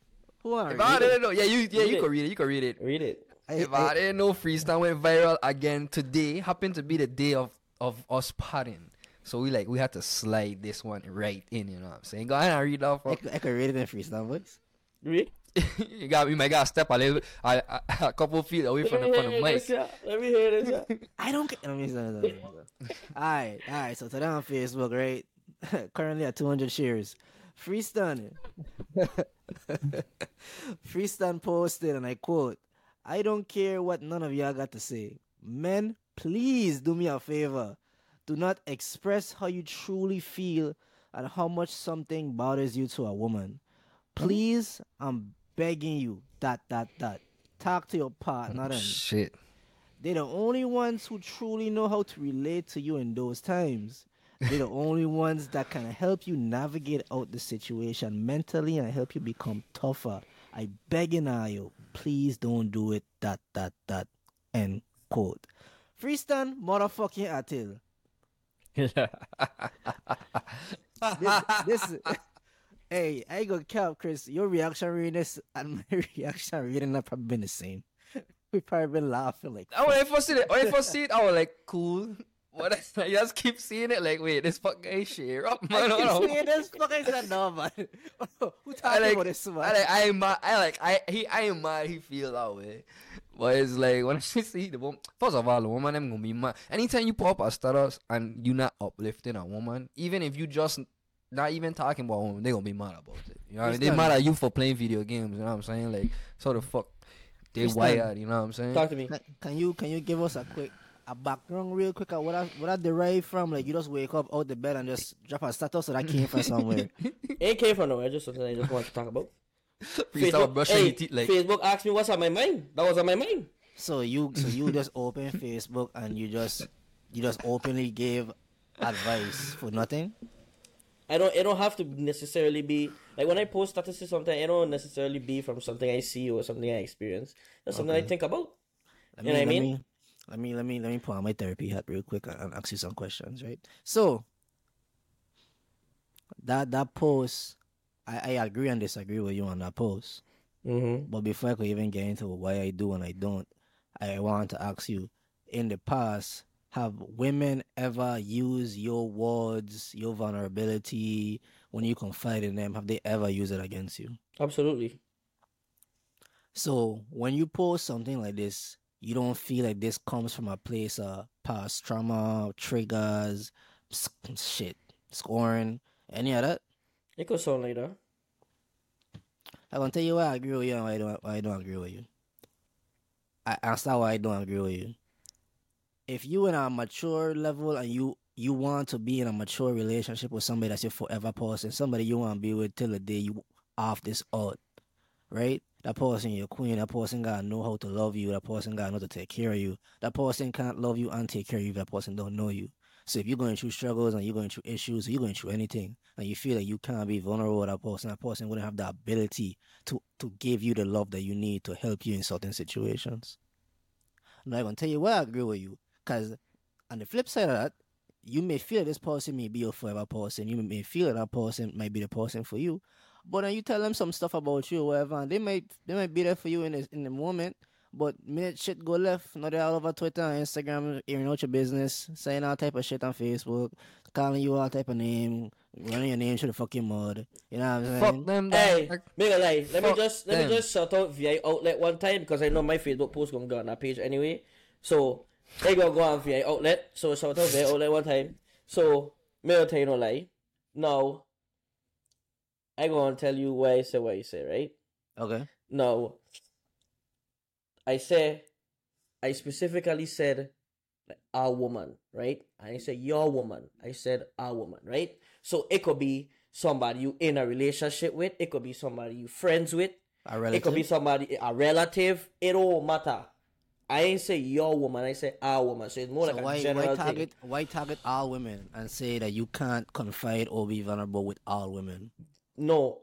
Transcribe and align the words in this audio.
Who 0.43 0.49
want 0.51 0.69
to 0.69 0.75
if 0.75 0.81
I 0.81 0.99
didn't 0.99 1.21
know, 1.21 1.29
yeah, 1.31 1.43
you 1.43 1.67
yeah 1.71 1.81
Read 1.81 1.89
you 1.91 1.97
it. 1.97 2.01
can 2.01 2.09
read 2.09 2.25
it. 2.25 2.29
You 2.29 2.35
can 2.35 2.47
read 2.47 2.63
it. 2.63 2.77
Read 2.81 3.01
it. 3.01 3.27
If 3.49 3.73
I- 3.73 3.89
I 3.89 3.93
didn't 3.93 4.17
know 4.17 4.33
freestyle 4.33 4.79
went 4.81 5.01
viral 5.01 5.37
again 5.43 5.87
today, 5.87 6.39
happened 6.39 6.75
to 6.75 6.83
be 6.83 6.97
the 6.97 7.07
day 7.07 7.33
of 7.33 7.51
of 7.81 8.03
us 8.09 8.31
partying. 8.31 8.89
So 9.23 9.39
we 9.39 9.49
like 9.51 9.67
we 9.67 9.79
had 9.79 9.91
to 9.93 10.01
slide 10.01 10.61
this 10.61 10.83
one 10.83 11.01
right 11.07 11.43
in, 11.51 11.67
you 11.67 11.79
know 11.79 11.87
what 11.87 11.95
I'm 11.97 12.03
saying? 12.03 12.27
Go 12.27 12.35
ahead 12.35 12.51
and 12.51 12.61
read 12.63 12.83
off. 12.83 13.05
I, 13.05 13.15
could, 13.15 13.31
I 13.33 13.39
could 13.39 13.53
read 13.53 13.69
it 13.71 13.75
in 13.75 13.85
freestyle 13.87 14.25
voice. 14.27 14.59
Read. 15.03 15.31
you 15.89 16.07
got 16.07 16.29
you 16.29 16.35
might 16.35 16.49
gotta 16.49 16.65
step 16.67 16.87
a 16.89 16.97
little 16.97 17.21
a, 17.43 17.61
a, 17.69 17.81
a 18.07 18.13
couple 18.13 18.41
feet 18.43 18.65
away 18.65 18.83
from 18.87 19.01
the 19.01 19.07
front 19.13 19.27
of 19.27 19.33
the 19.33 19.41
mic. 19.41 19.69
Let 20.05 20.21
me 20.21 20.27
hear 20.27 20.61
this. 20.63 20.99
I 21.19 21.31
don't 21.31 21.47
care. 21.47 21.57
Let 21.71 21.79
me 21.79 21.87
say 21.87 21.93
that. 21.95 22.35
Alright, 23.15 23.61
alright. 23.67 23.97
So 23.97 24.07
today 24.09 24.25
on 24.25 24.43
Facebook, 24.43 24.91
right? 24.93 25.25
Currently 25.93 26.25
at 26.25 26.35
200 26.35 26.71
shares. 26.71 27.15
Freestone. 27.55 28.31
Freestone 30.83 31.39
posted, 31.39 31.95
and 31.95 32.05
I 32.05 32.15
quote, 32.15 32.57
I 33.05 33.21
don't 33.21 33.47
care 33.47 33.81
what 33.81 34.01
none 34.01 34.23
of 34.23 34.33
y'all 34.33 34.53
got 34.53 34.71
to 34.73 34.79
say. 34.79 35.17
Men, 35.41 35.95
please 36.15 36.81
do 36.81 36.95
me 36.95 37.07
a 37.07 37.19
favor. 37.19 37.77
Do 38.25 38.35
not 38.35 38.59
express 38.65 39.33
how 39.33 39.47
you 39.47 39.61
truly 39.63 40.19
feel 40.19 40.73
and 41.13 41.27
how 41.27 41.47
much 41.47 41.69
something 41.69 42.33
bothers 42.33 42.75
you 42.75 42.87
to 42.87 43.05
a 43.05 43.13
woman. 43.13 43.59
Please, 44.15 44.81
I'm 44.99 45.33
begging 45.55 45.97
you. 45.99 46.21
Dot, 46.39 46.61
dot, 46.69 46.87
dot. 46.97 47.19
Talk 47.59 47.87
to 47.89 47.97
your 47.97 48.11
partner 48.11 48.63
and 48.63 48.73
Shit. 48.75 49.33
they're 50.01 50.15
the 50.15 50.25
only 50.25 50.65
ones 50.65 51.05
who 51.05 51.19
truly 51.19 51.69
know 51.69 51.87
how 51.87 52.03
to 52.03 52.21
relate 52.21 52.67
to 52.69 52.81
you 52.81 52.97
in 52.97 53.13
those 53.13 53.39
times. 53.41 54.05
They're 54.39 54.59
the 54.59 54.67
only 54.67 55.05
ones 55.05 55.47
that 55.49 55.69
can 55.69 55.89
help 55.91 56.27
you 56.27 56.35
navigate 56.35 57.03
out 57.11 57.31
the 57.31 57.39
situation 57.39 58.25
mentally 58.25 58.77
and 58.77 58.91
help 58.91 59.15
you 59.15 59.21
become 59.21 59.63
tougher. 59.73 60.21
I 60.53 60.69
beg 60.89 61.13
you 61.13 61.21
now, 61.21 61.45
you, 61.45 61.71
please 61.93 62.37
don't 62.37 62.69
do 62.69 62.91
it. 62.91 63.03
That 63.21 63.39
that 63.53 63.73
that 63.87 64.07
end 64.53 64.81
quote. 65.09 65.47
Freestone 65.95 66.61
motherfucking 66.61 67.29
Atil. 67.29 67.79
This, 71.19 71.41
this 71.65 71.95
hey, 72.89 73.23
I 73.29 73.39
ain't 73.39 73.49
gonna 73.49 73.63
cap, 73.63 73.97
Chris. 73.99 74.27
Your 74.27 74.47
reaction 74.47 74.89
reading 74.89 75.13
this 75.13 75.39
and 75.53 75.83
my 75.91 76.03
reaction 76.17 76.63
reading 76.63 76.93
that 76.93 77.05
probably 77.05 77.25
been 77.25 77.41
the 77.41 77.47
same. 77.47 77.83
We 78.51 78.61
probably 78.61 79.01
been 79.01 79.09
laughing 79.09 79.53
like 79.53 79.67
oh, 79.77 79.83
I 79.83 79.87
when 79.87 79.97
I 79.97 80.03
first 80.05 80.27
see 80.27 80.33
it, 80.33 80.49
when 80.49 80.73
I 80.73 80.81
see 80.81 81.03
it, 81.03 81.11
I 81.11 81.25
was 81.25 81.35
like, 81.35 81.51
cool. 81.65 82.15
But 82.57 82.73
I 82.97 83.09
just 83.09 83.35
keep 83.35 83.59
seeing 83.59 83.91
it 83.91 84.01
like, 84.01 84.21
wait, 84.21 84.43
this 84.43 84.57
fuck 84.57 84.81
guy 84.81 85.03
share 85.03 85.45
up, 85.47 85.59
oh, 85.61 85.67
man. 85.69 85.91
I 85.91 85.95
hold 85.95 86.01
keep 86.01 86.09
oh, 86.09 86.15
on. 86.15 86.29
saying 86.29 86.45
this 86.45 86.69
fucking 86.69 87.05
said 87.05 87.29
no, 87.29 87.51
man. 87.51 87.71
Who 88.39 88.53
I 88.67 88.73
talking 88.73 89.01
like, 89.01 89.13
about 89.13 89.25
this, 89.25 89.47
man? 89.47 89.57
I 89.57 89.73
like, 89.73 89.89
I 89.89 89.99
am 90.01 90.19
mad. 90.19 90.37
I 90.41 90.57
like, 90.57 90.79
I 90.81 91.01
he, 91.07 91.27
I 91.27 91.41
am 91.41 91.61
mad. 91.61 91.87
He 91.87 91.99
feel 91.99 92.31
that 92.31 92.55
way, 92.55 92.85
but 93.37 93.55
it's 93.55 93.75
like 93.75 94.03
when 94.03 94.17
I 94.17 94.19
see 94.19 94.69
the 94.69 94.79
woman. 94.79 94.99
First 95.19 95.35
of 95.35 95.47
all, 95.47 95.61
the 95.61 95.67
woman 95.67 95.93
them 95.93 96.09
gonna 96.09 96.21
be 96.21 96.33
mad. 96.33 96.55
Anytime 96.69 97.07
you 97.07 97.13
pop 97.13 97.39
up 97.39 97.47
a 97.47 97.51
status 97.51 97.99
and 98.09 98.45
you're 98.45 98.55
not 98.55 98.73
uplifting 98.79 99.35
a 99.35 99.45
woman, 99.45 99.89
even 99.95 100.21
if 100.23 100.37
you 100.37 100.47
just 100.47 100.79
not 101.31 101.51
even 101.51 101.73
talking 101.73 102.05
about 102.05 102.21
woman, 102.21 102.43
they 102.43 102.51
gonna 102.51 102.63
be 102.63 102.73
mad 102.73 102.95
about 102.99 103.17
it. 103.29 103.37
You 103.49 103.57
know, 103.57 103.63
what 103.63 103.67
I 103.67 103.71
mean? 103.71 103.79
they 103.81 103.91
mad 103.91 104.11
at 104.11 104.23
you 104.23 104.33
for 104.33 104.49
playing 104.49 104.75
video 104.77 105.03
games. 105.03 105.33
You 105.33 105.39
know 105.39 105.45
what 105.45 105.51
I'm 105.51 105.63
saying? 105.63 105.91
Like, 105.91 106.11
so 106.37 106.53
the 106.53 106.61
fuck, 106.61 106.87
they 107.53 107.61
Understand. 107.61 107.99
wired. 107.99 108.17
You 108.17 108.27
know 108.27 108.37
what 108.37 108.45
I'm 108.45 108.53
saying? 108.53 108.73
Talk 108.73 108.89
to 108.89 108.95
me. 108.95 109.07
Can- 109.07 109.19
Can 109.41 109.57
you 109.57 109.73
can 109.73 109.89
you 109.89 109.99
give 109.99 110.21
us 110.21 110.35
a 110.37 110.45
quick 110.45 110.71
a 111.07 111.15
background 111.15 111.75
real 111.75 111.93
quick? 111.93 112.11
of 112.11 112.23
What 112.23 112.35
I 112.35 112.45
what 112.57 112.69
I 112.69 112.75
derive 112.75 113.25
from? 113.25 113.51
Like 113.51 113.65
you 113.65 113.73
just 113.73 113.89
wake 113.89 114.13
up 114.13 114.27
out 114.33 114.47
the 114.47 114.55
bed 114.55 114.75
and 114.75 114.87
just 114.87 115.15
drop 115.27 115.43
a 115.43 115.53
status, 115.53 115.85
so 115.85 115.93
that 115.93 116.07
came 116.07 116.27
from 116.27 116.43
somewhere. 116.43 116.89
It 117.39 117.59
came 117.59 117.75
from 117.75 117.89
nowhere. 117.89 118.09
Just 118.09 118.25
something 118.25 118.43
I 118.43 118.55
just 118.55 118.71
want 118.71 118.85
to 118.85 118.93
talk 118.93 119.07
about. 119.07 119.29
Freestyle 119.83 120.53
brushing 120.53 120.77
hey, 120.77 120.83
your 120.83 120.91
teeth 120.93 121.11
like. 121.11 121.27
Facebook 121.29 121.59
asked 121.63 121.85
me 121.85 121.91
what's 121.91 122.09
on 122.09 122.19
my 122.19 122.29
mind. 122.29 122.69
That 122.75 122.87
was 122.87 122.97
on 122.97 123.05
my 123.05 123.15
mind. 123.15 123.47
so 123.75 124.01
you 124.01 124.31
so 124.35 124.47
you 124.47 124.71
just 124.71 124.89
open 124.95 125.31
Facebook 125.31 125.89
and 125.93 126.17
you 126.17 126.27
just 126.27 126.67
you 127.11 127.21
just 127.21 127.41
openly 127.43 127.91
gave 127.91 128.31
advice 128.79 129.53
for 129.53 129.71
nothing. 129.71 130.13
I 131.09 131.17
don't. 131.17 131.35
It 131.35 131.43
don't 131.43 131.57
have 131.57 131.75
to 131.77 131.83
necessarily 131.83 132.61
be 132.61 132.89
like 133.17 133.27
when 133.27 133.37
I 133.37 133.45
post 133.45 133.75
statuses. 133.75 134.07
Sometimes 134.07 134.41
it 134.41 134.47
don't 134.47 134.69
necessarily 134.69 135.19
be 135.19 135.41
from 135.41 135.61
something 135.61 135.89
I 135.89 135.99
see 135.99 136.31
or 136.31 136.41
something 136.41 136.69
I 136.69 136.77
experience. 136.77 137.35
That's 137.63 137.77
something 137.77 137.95
I 137.95 138.01
think 138.01 138.23
about. 138.23 138.49
Let 139.17 139.25
You 139.25 139.33
know 139.33 139.39
what 139.39 139.41
I 139.41 139.45
let 139.45 139.47
mean? 139.47 139.63
Me, 139.63 139.79
let 140.29 140.39
me 140.39 140.55
let 140.55 140.65
me 140.65 140.79
let 140.79 140.91
me 140.91 140.99
put 140.99 141.15
on 141.15 141.23
my 141.23 141.33
therapy 141.33 141.69
hat 141.69 141.85
real 141.87 142.01
quick 142.01 142.27
and, 142.27 142.53
ask 142.53 142.71
you 142.71 142.77
some 142.77 142.93
questions, 142.93 143.43
right? 143.43 143.59
So 143.83 144.25
that 146.43 146.71
that 146.71 146.93
post, 146.93 147.57
I, 148.07 148.17
I 148.17 148.45
agree 148.45 148.69
and 148.69 148.79
disagree 148.79 149.19
with 149.19 149.35
you 149.35 149.45
on 149.45 149.59
that 149.59 149.75
post. 149.75 150.23
Mm-hmm. 150.65 151.05
But 151.09 151.21
before 151.21 151.51
I 151.51 151.55
could 151.55 151.67
even 151.67 151.91
get 151.91 152.07
into 152.07 152.27
why 152.27 152.61
I 152.61 152.71
do 152.71 152.93
and 152.93 153.03
I 153.03 153.11
don't, 153.11 153.47
I 154.01 154.19
want 154.19 154.49
to 154.51 154.61
ask 154.61 154.89
you: 154.89 155.09
in 155.47 155.67
the 155.67 155.77
past, 155.77 156.43
have 156.71 156.93
women 156.99 157.63
ever 157.77 158.17
used 158.19 158.77
your 158.77 159.09
words, 159.09 159.93
your 159.95 160.13
vulnerability 160.13 161.39
when 161.71 161.85
you 161.85 161.95
confide 161.95 162.43
in 162.43 162.55
them? 162.55 162.73
Have 162.73 162.87
they 162.87 162.99
ever 163.05 163.29
used 163.29 163.53
it 163.53 163.61
against 163.63 163.99
you? 163.99 164.09
Absolutely. 164.39 164.99
So 166.53 167.01
when 167.09 167.33
you 167.33 167.47
post 167.47 167.85
something 167.85 168.21
like 168.21 168.35
this, 168.35 168.77
you 169.05 169.13
don't 169.13 169.37
feel 169.37 169.65
like 169.65 169.79
this 169.79 169.99
comes 169.99 170.33
from 170.33 170.47
a 170.47 170.57
place 170.57 170.97
of 170.97 171.27
past 171.43 171.85
trauma, 171.85 172.51
triggers, 172.57 173.51
shit, 174.35 174.77
scoring, 175.11 175.79
any 176.11 176.33
of 176.33 176.41
that. 176.41 176.61
It 177.15 177.27
could 177.27 177.39
sound 177.39 177.61
like 177.61 177.75
that. 177.75 177.91
I'm 179.71 179.79
gonna 179.79 179.91
tell 179.91 180.01
you 180.01 180.15
why 180.15 180.25
I 180.25 180.35
agree 180.35 180.57
with 180.57 180.67
you 180.67 180.73
and 180.73 180.83
why 180.85 180.93
I 180.93 180.97
don't 180.97 181.23
why 181.23 181.35
I 181.35 181.41
don't 181.41 181.61
agree 181.61 181.77
with 181.77 181.91
you. 181.91 182.05
I 183.45 183.57
understand 183.61 183.99
why 183.99 184.13
I 184.13 184.17
don't 184.17 184.41
agree 184.41 184.59
with 184.59 184.73
you. 184.73 184.95
If 186.07 186.25
you 186.25 186.47
in 186.47 186.55
a 186.55 186.67
mature 186.71 187.35
level 187.35 187.77
and 187.77 187.87
you 187.87 188.17
you 188.35 188.53
want 188.53 188.87
to 188.89 188.97
be 188.97 189.21
in 189.21 189.27
a 189.27 189.33
mature 189.33 189.71
relationship 189.71 190.31
with 190.31 190.43
somebody 190.43 190.69
that's 190.69 190.83
your 190.83 190.89
forever 190.89 191.31
person, 191.31 191.71
somebody 191.71 192.05
you 192.05 192.17
want 192.17 192.37
to 192.37 192.39
be 192.39 192.55
with 192.55 192.73
till 192.73 192.89
the 192.89 192.99
day 192.99 193.19
you 193.19 193.43
off 193.77 194.01
this 194.01 194.23
earth, 194.33 194.57
right? 195.29 195.61
That 195.85 195.95
person 195.95 196.31
your 196.31 196.47
queen. 196.47 196.77
That 196.79 196.89
person 196.89 197.21
gotta 197.21 197.45
know 197.45 197.61
how 197.61 197.77
to 197.77 197.87
love 197.87 198.15
you. 198.15 198.31
That 198.31 198.43
person 198.43 198.75
gotta 198.75 198.91
know 198.91 198.97
to 198.97 199.07
take 199.07 199.29
care 199.29 199.51
of 199.51 199.57
you. 199.57 199.77
That 200.01 200.15
person 200.15 200.51
can't 200.51 200.79
love 200.79 200.97
you 200.97 201.11
and 201.11 201.29
take 201.29 201.47
care 201.47 201.59
of 201.59 201.65
you. 201.65 201.73
That 201.73 201.91
person 201.91 202.15
don't 202.15 202.35
know 202.35 202.49
you. 202.49 202.69
So 203.05 203.19
if 203.19 203.27
you're 203.27 203.37
going 203.37 203.55
through 203.55 203.69
struggles 203.69 204.15
and 204.15 204.23
you're 204.23 204.33
going 204.33 204.49
through 204.49 204.63
issues, 204.65 205.07
you're 205.07 205.21
going 205.21 205.35
through 205.35 205.51
anything, 205.51 205.95
and 206.17 206.25
you 206.25 206.35
feel 206.35 206.57
like 206.57 206.65
you 206.65 206.79
can't 206.79 207.07
be 207.07 207.19
vulnerable 207.19 207.59
with 207.59 207.69
that 207.69 207.83
person, 207.83 208.09
that 208.09 208.19
person 208.19 208.49
wouldn't 208.49 208.65
have 208.65 208.75
the 208.75 208.89
ability 208.89 209.59
to 209.85 210.01
to 210.17 210.33
give 210.39 210.63
you 210.63 210.73
the 210.73 210.85
love 210.85 211.11
that 211.11 211.21
you 211.21 211.35
need 211.35 211.63
to 211.65 211.75
help 211.75 212.03
you 212.03 212.15
in 212.15 212.23
certain 212.23 212.51
situations. 212.51 213.37
Now 214.43 214.57
I'm 214.57 214.63
gonna 214.63 214.75
tell 214.75 214.89
you 214.89 215.01
why 215.01 215.11
I 215.11 215.21
agree 215.21 215.43
with 215.43 215.59
you, 215.59 215.77
because 216.03 216.35
on 216.89 216.97
the 216.97 217.05
flip 217.05 217.29
side 217.29 217.43
of 217.43 217.49
that, 217.49 217.73
you 218.23 218.41
may 218.41 218.57
feel 218.57 218.83
this 218.83 218.97
person 218.97 219.35
may 219.35 219.49
be 219.49 219.59
your 219.59 219.71
forever 219.71 220.07
person. 220.07 220.47
You 220.47 220.57
may 220.57 220.81
feel 220.81 221.13
that 221.13 221.31
person 221.31 221.73
might 221.75 221.93
be 221.93 221.99
the 221.99 222.09
person 222.09 222.43
for 222.43 222.57
you, 222.57 222.81
but 223.29 223.41
then 223.41 223.53
you 223.53 223.61
tell 223.61 223.81
them 223.81 223.93
some 223.93 224.11
stuff 224.11 224.33
about 224.33 224.71
you 224.71 224.81
or 224.81 224.87
whatever, 224.87 225.21
and 225.21 225.31
they 225.31 225.39
might 225.39 225.65
they 225.85 225.93
might 225.93 226.13
be 226.13 226.23
there 226.23 226.35
for 226.35 226.49
you 226.49 226.63
in 226.63 226.73
the, 226.73 226.87
in 226.91 227.03
the 227.03 227.09
moment. 227.09 227.55
But 227.97 228.15
minute 228.27 228.59
shit 228.59 228.83
go 228.83 228.93
left, 228.93 229.35
now 229.35 229.49
they're 229.49 229.63
all 229.63 229.75
over 229.75 229.93
Twitter 229.93 230.21
and 230.21 230.45
Instagram, 230.45 231.01
airing 231.07 231.27
out 231.27 231.41
your 231.41 231.49
business, 231.49 232.09
saying 232.13 232.43
all 232.43 232.57
type 232.57 232.75
of 232.75 232.83
shit 232.83 233.03
on 233.05 233.13
Facebook, 233.13 233.71
calling 234.13 234.41
you 234.41 234.55
all 234.55 234.69
type 234.69 234.89
of 234.89 234.97
name, 234.97 235.49
running 235.77 236.09
your 236.09 236.17
name 236.17 236.37
through 236.37 236.47
the 236.47 236.53
fucking 236.53 236.85
mud. 236.85 237.25
You 237.49 237.59
know 237.59 237.63
what 237.63 237.75
I'm 237.77 237.85
saying? 237.85 237.99
Fuck 238.01 238.25
them. 238.25 238.51
Hey, 238.51 238.85
dog. 238.87 238.99
make 239.15 239.33
a 239.33 239.37
lie. 239.37 239.65
Let 239.71 239.83
me 239.83 239.93
just 239.95 240.27
let 240.27 240.39
them. 240.39 240.49
me 240.49 240.55
just 240.57 240.73
shout 240.73 240.93
out 240.93 241.13
VI 241.13 241.39
Outlet 241.45 241.79
one 241.79 241.97
time 241.97 242.19
because 242.19 242.41
I 242.41 242.49
know 242.49 242.61
my 242.61 242.77
Facebook 242.77 243.13
post 243.13 243.31
gonna 243.31 243.47
go 243.47 243.59
on 243.59 243.67
that 243.67 243.79
page 243.79 243.97
anyway. 243.97 244.43
So 244.81 245.25
they 245.63 245.75
gonna 245.75 245.91
go 245.91 246.01
on 246.01 246.19
VI 246.21 246.43
Outlet. 246.45 246.91
So 246.93 247.15
shout 247.15 247.37
out 247.37 247.49
VI 247.49 247.63
Outlet 247.63 247.91
one 247.91 248.03
time. 248.03 248.35
So 248.67 249.13
me 249.41 249.55
will 249.55 249.65
tell 249.67 249.79
you 249.79 249.85
no 249.85 249.95
lie. 249.95 250.27
Now 250.73 251.23
I 252.77 252.87
gonna 252.87 253.15
tell 253.15 253.35
you 253.35 253.53
why 253.53 253.73
I 253.73 253.81
say 253.81 253.99
what 253.99 254.15
I 254.15 254.21
say, 254.21 254.43
right? 254.43 254.71
Okay. 255.17 255.47
No. 255.69 256.15
I 257.87 257.97
say 257.97 258.43
I 259.23 259.31
specifically 259.31 260.05
said 260.05 260.49
a 261.33 261.51
woman, 261.51 261.95
right? 262.13 262.41
And 262.59 262.75
I 262.75 262.77
said 262.79 262.97
your 262.97 263.31
woman. 263.31 263.63
I 263.83 263.91
said 263.91 264.25
a 264.37 264.53
woman, 264.53 264.79
right? 264.83 265.17
So 265.41 265.67
it 265.69 265.83
could 265.83 265.99
be 265.99 266.29
somebody 266.51 266.99
you 266.99 267.15
in 267.19 267.37
a 267.37 267.45
relationship 267.45 268.13
with. 268.13 268.33
It 268.39 268.49
could 268.49 268.63
be 268.63 268.73
somebody 268.73 269.15
you 269.15 269.27
friends 269.27 269.73
with. 269.73 269.91
A 270.25 270.39
relative. 270.39 270.57
It 270.57 270.63
could 270.63 270.75
be 270.75 270.83
somebody 270.83 271.37
a 271.39 271.53
relative. 271.53 272.27
It 272.41 272.53
don't 272.53 272.85
matter. 272.85 273.25
I 273.87 274.01
ain't 274.01 274.21
say 274.21 274.37
your 274.37 274.75
woman. 274.77 275.03
I 275.03 275.13
say 275.13 275.35
a 275.41 275.61
woman. 275.61 275.89
So 275.91 276.01
it's 276.01 276.11
more 276.11 276.27
So 276.27 276.33
like 276.33 276.43
why, 276.43 276.55
a 276.55 276.61
general 276.63 276.87
why 276.87 276.95
thing. 276.95 277.05
target 277.05 277.31
why 277.41 277.63
target 277.65 277.99
all 278.03 278.31
women 278.31 278.67
and 278.73 278.89
say 278.89 279.19
that 279.19 279.31
you 279.33 279.45
can't 279.45 279.91
confide 279.93 280.47
or 280.49 280.65
be 280.65 280.81
vulnerable 280.81 281.23
with 281.23 281.37
all 281.45 281.71
women? 281.71 282.09
No. 282.57 283.01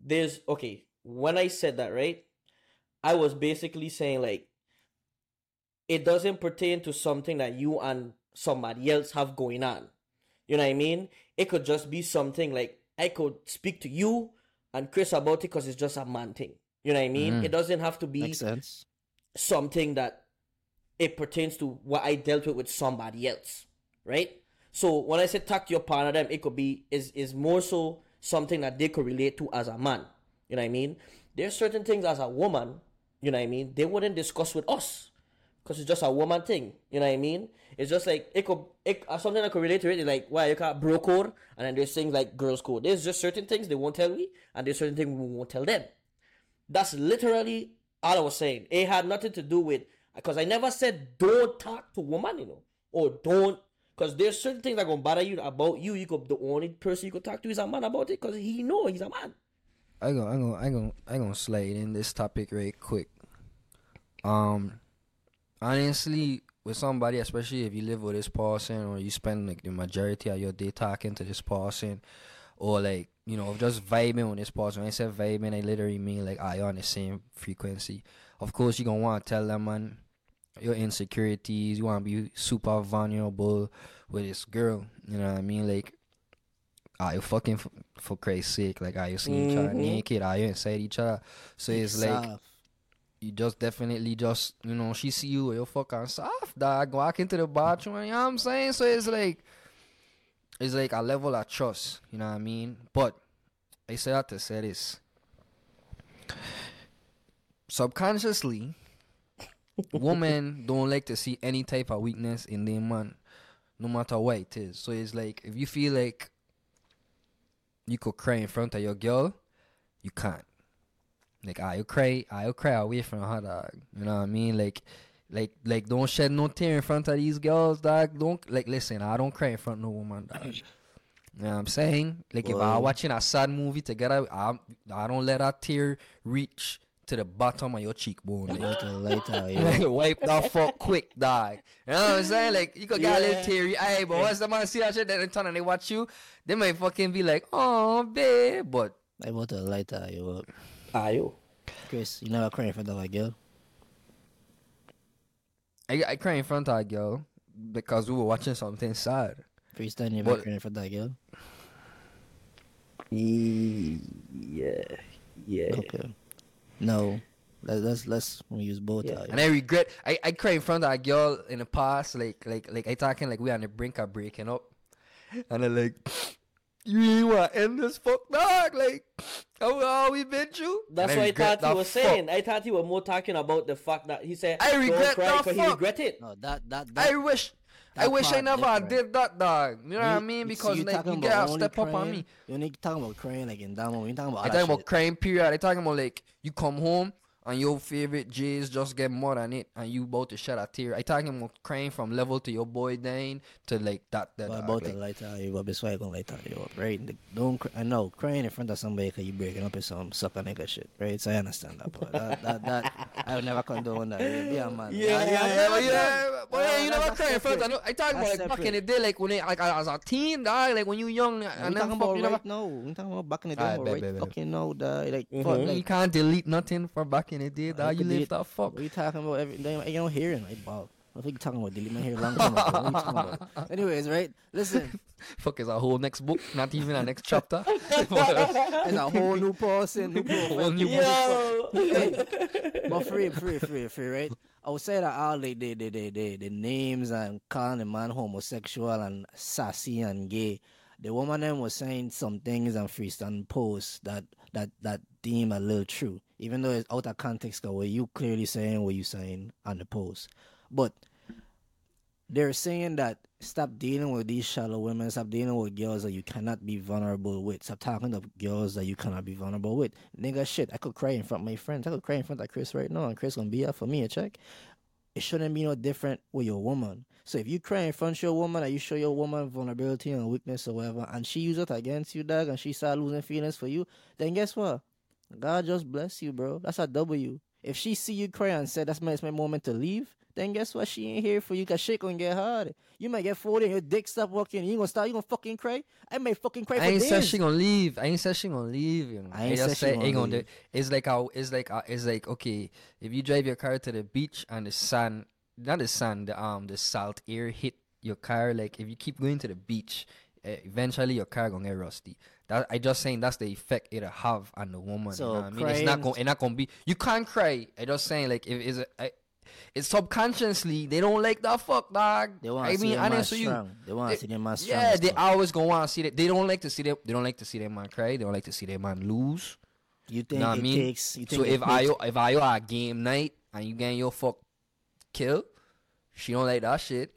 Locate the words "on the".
76.62-76.84, 173.50-173.68, 259.64-259.84, 314.54-314.80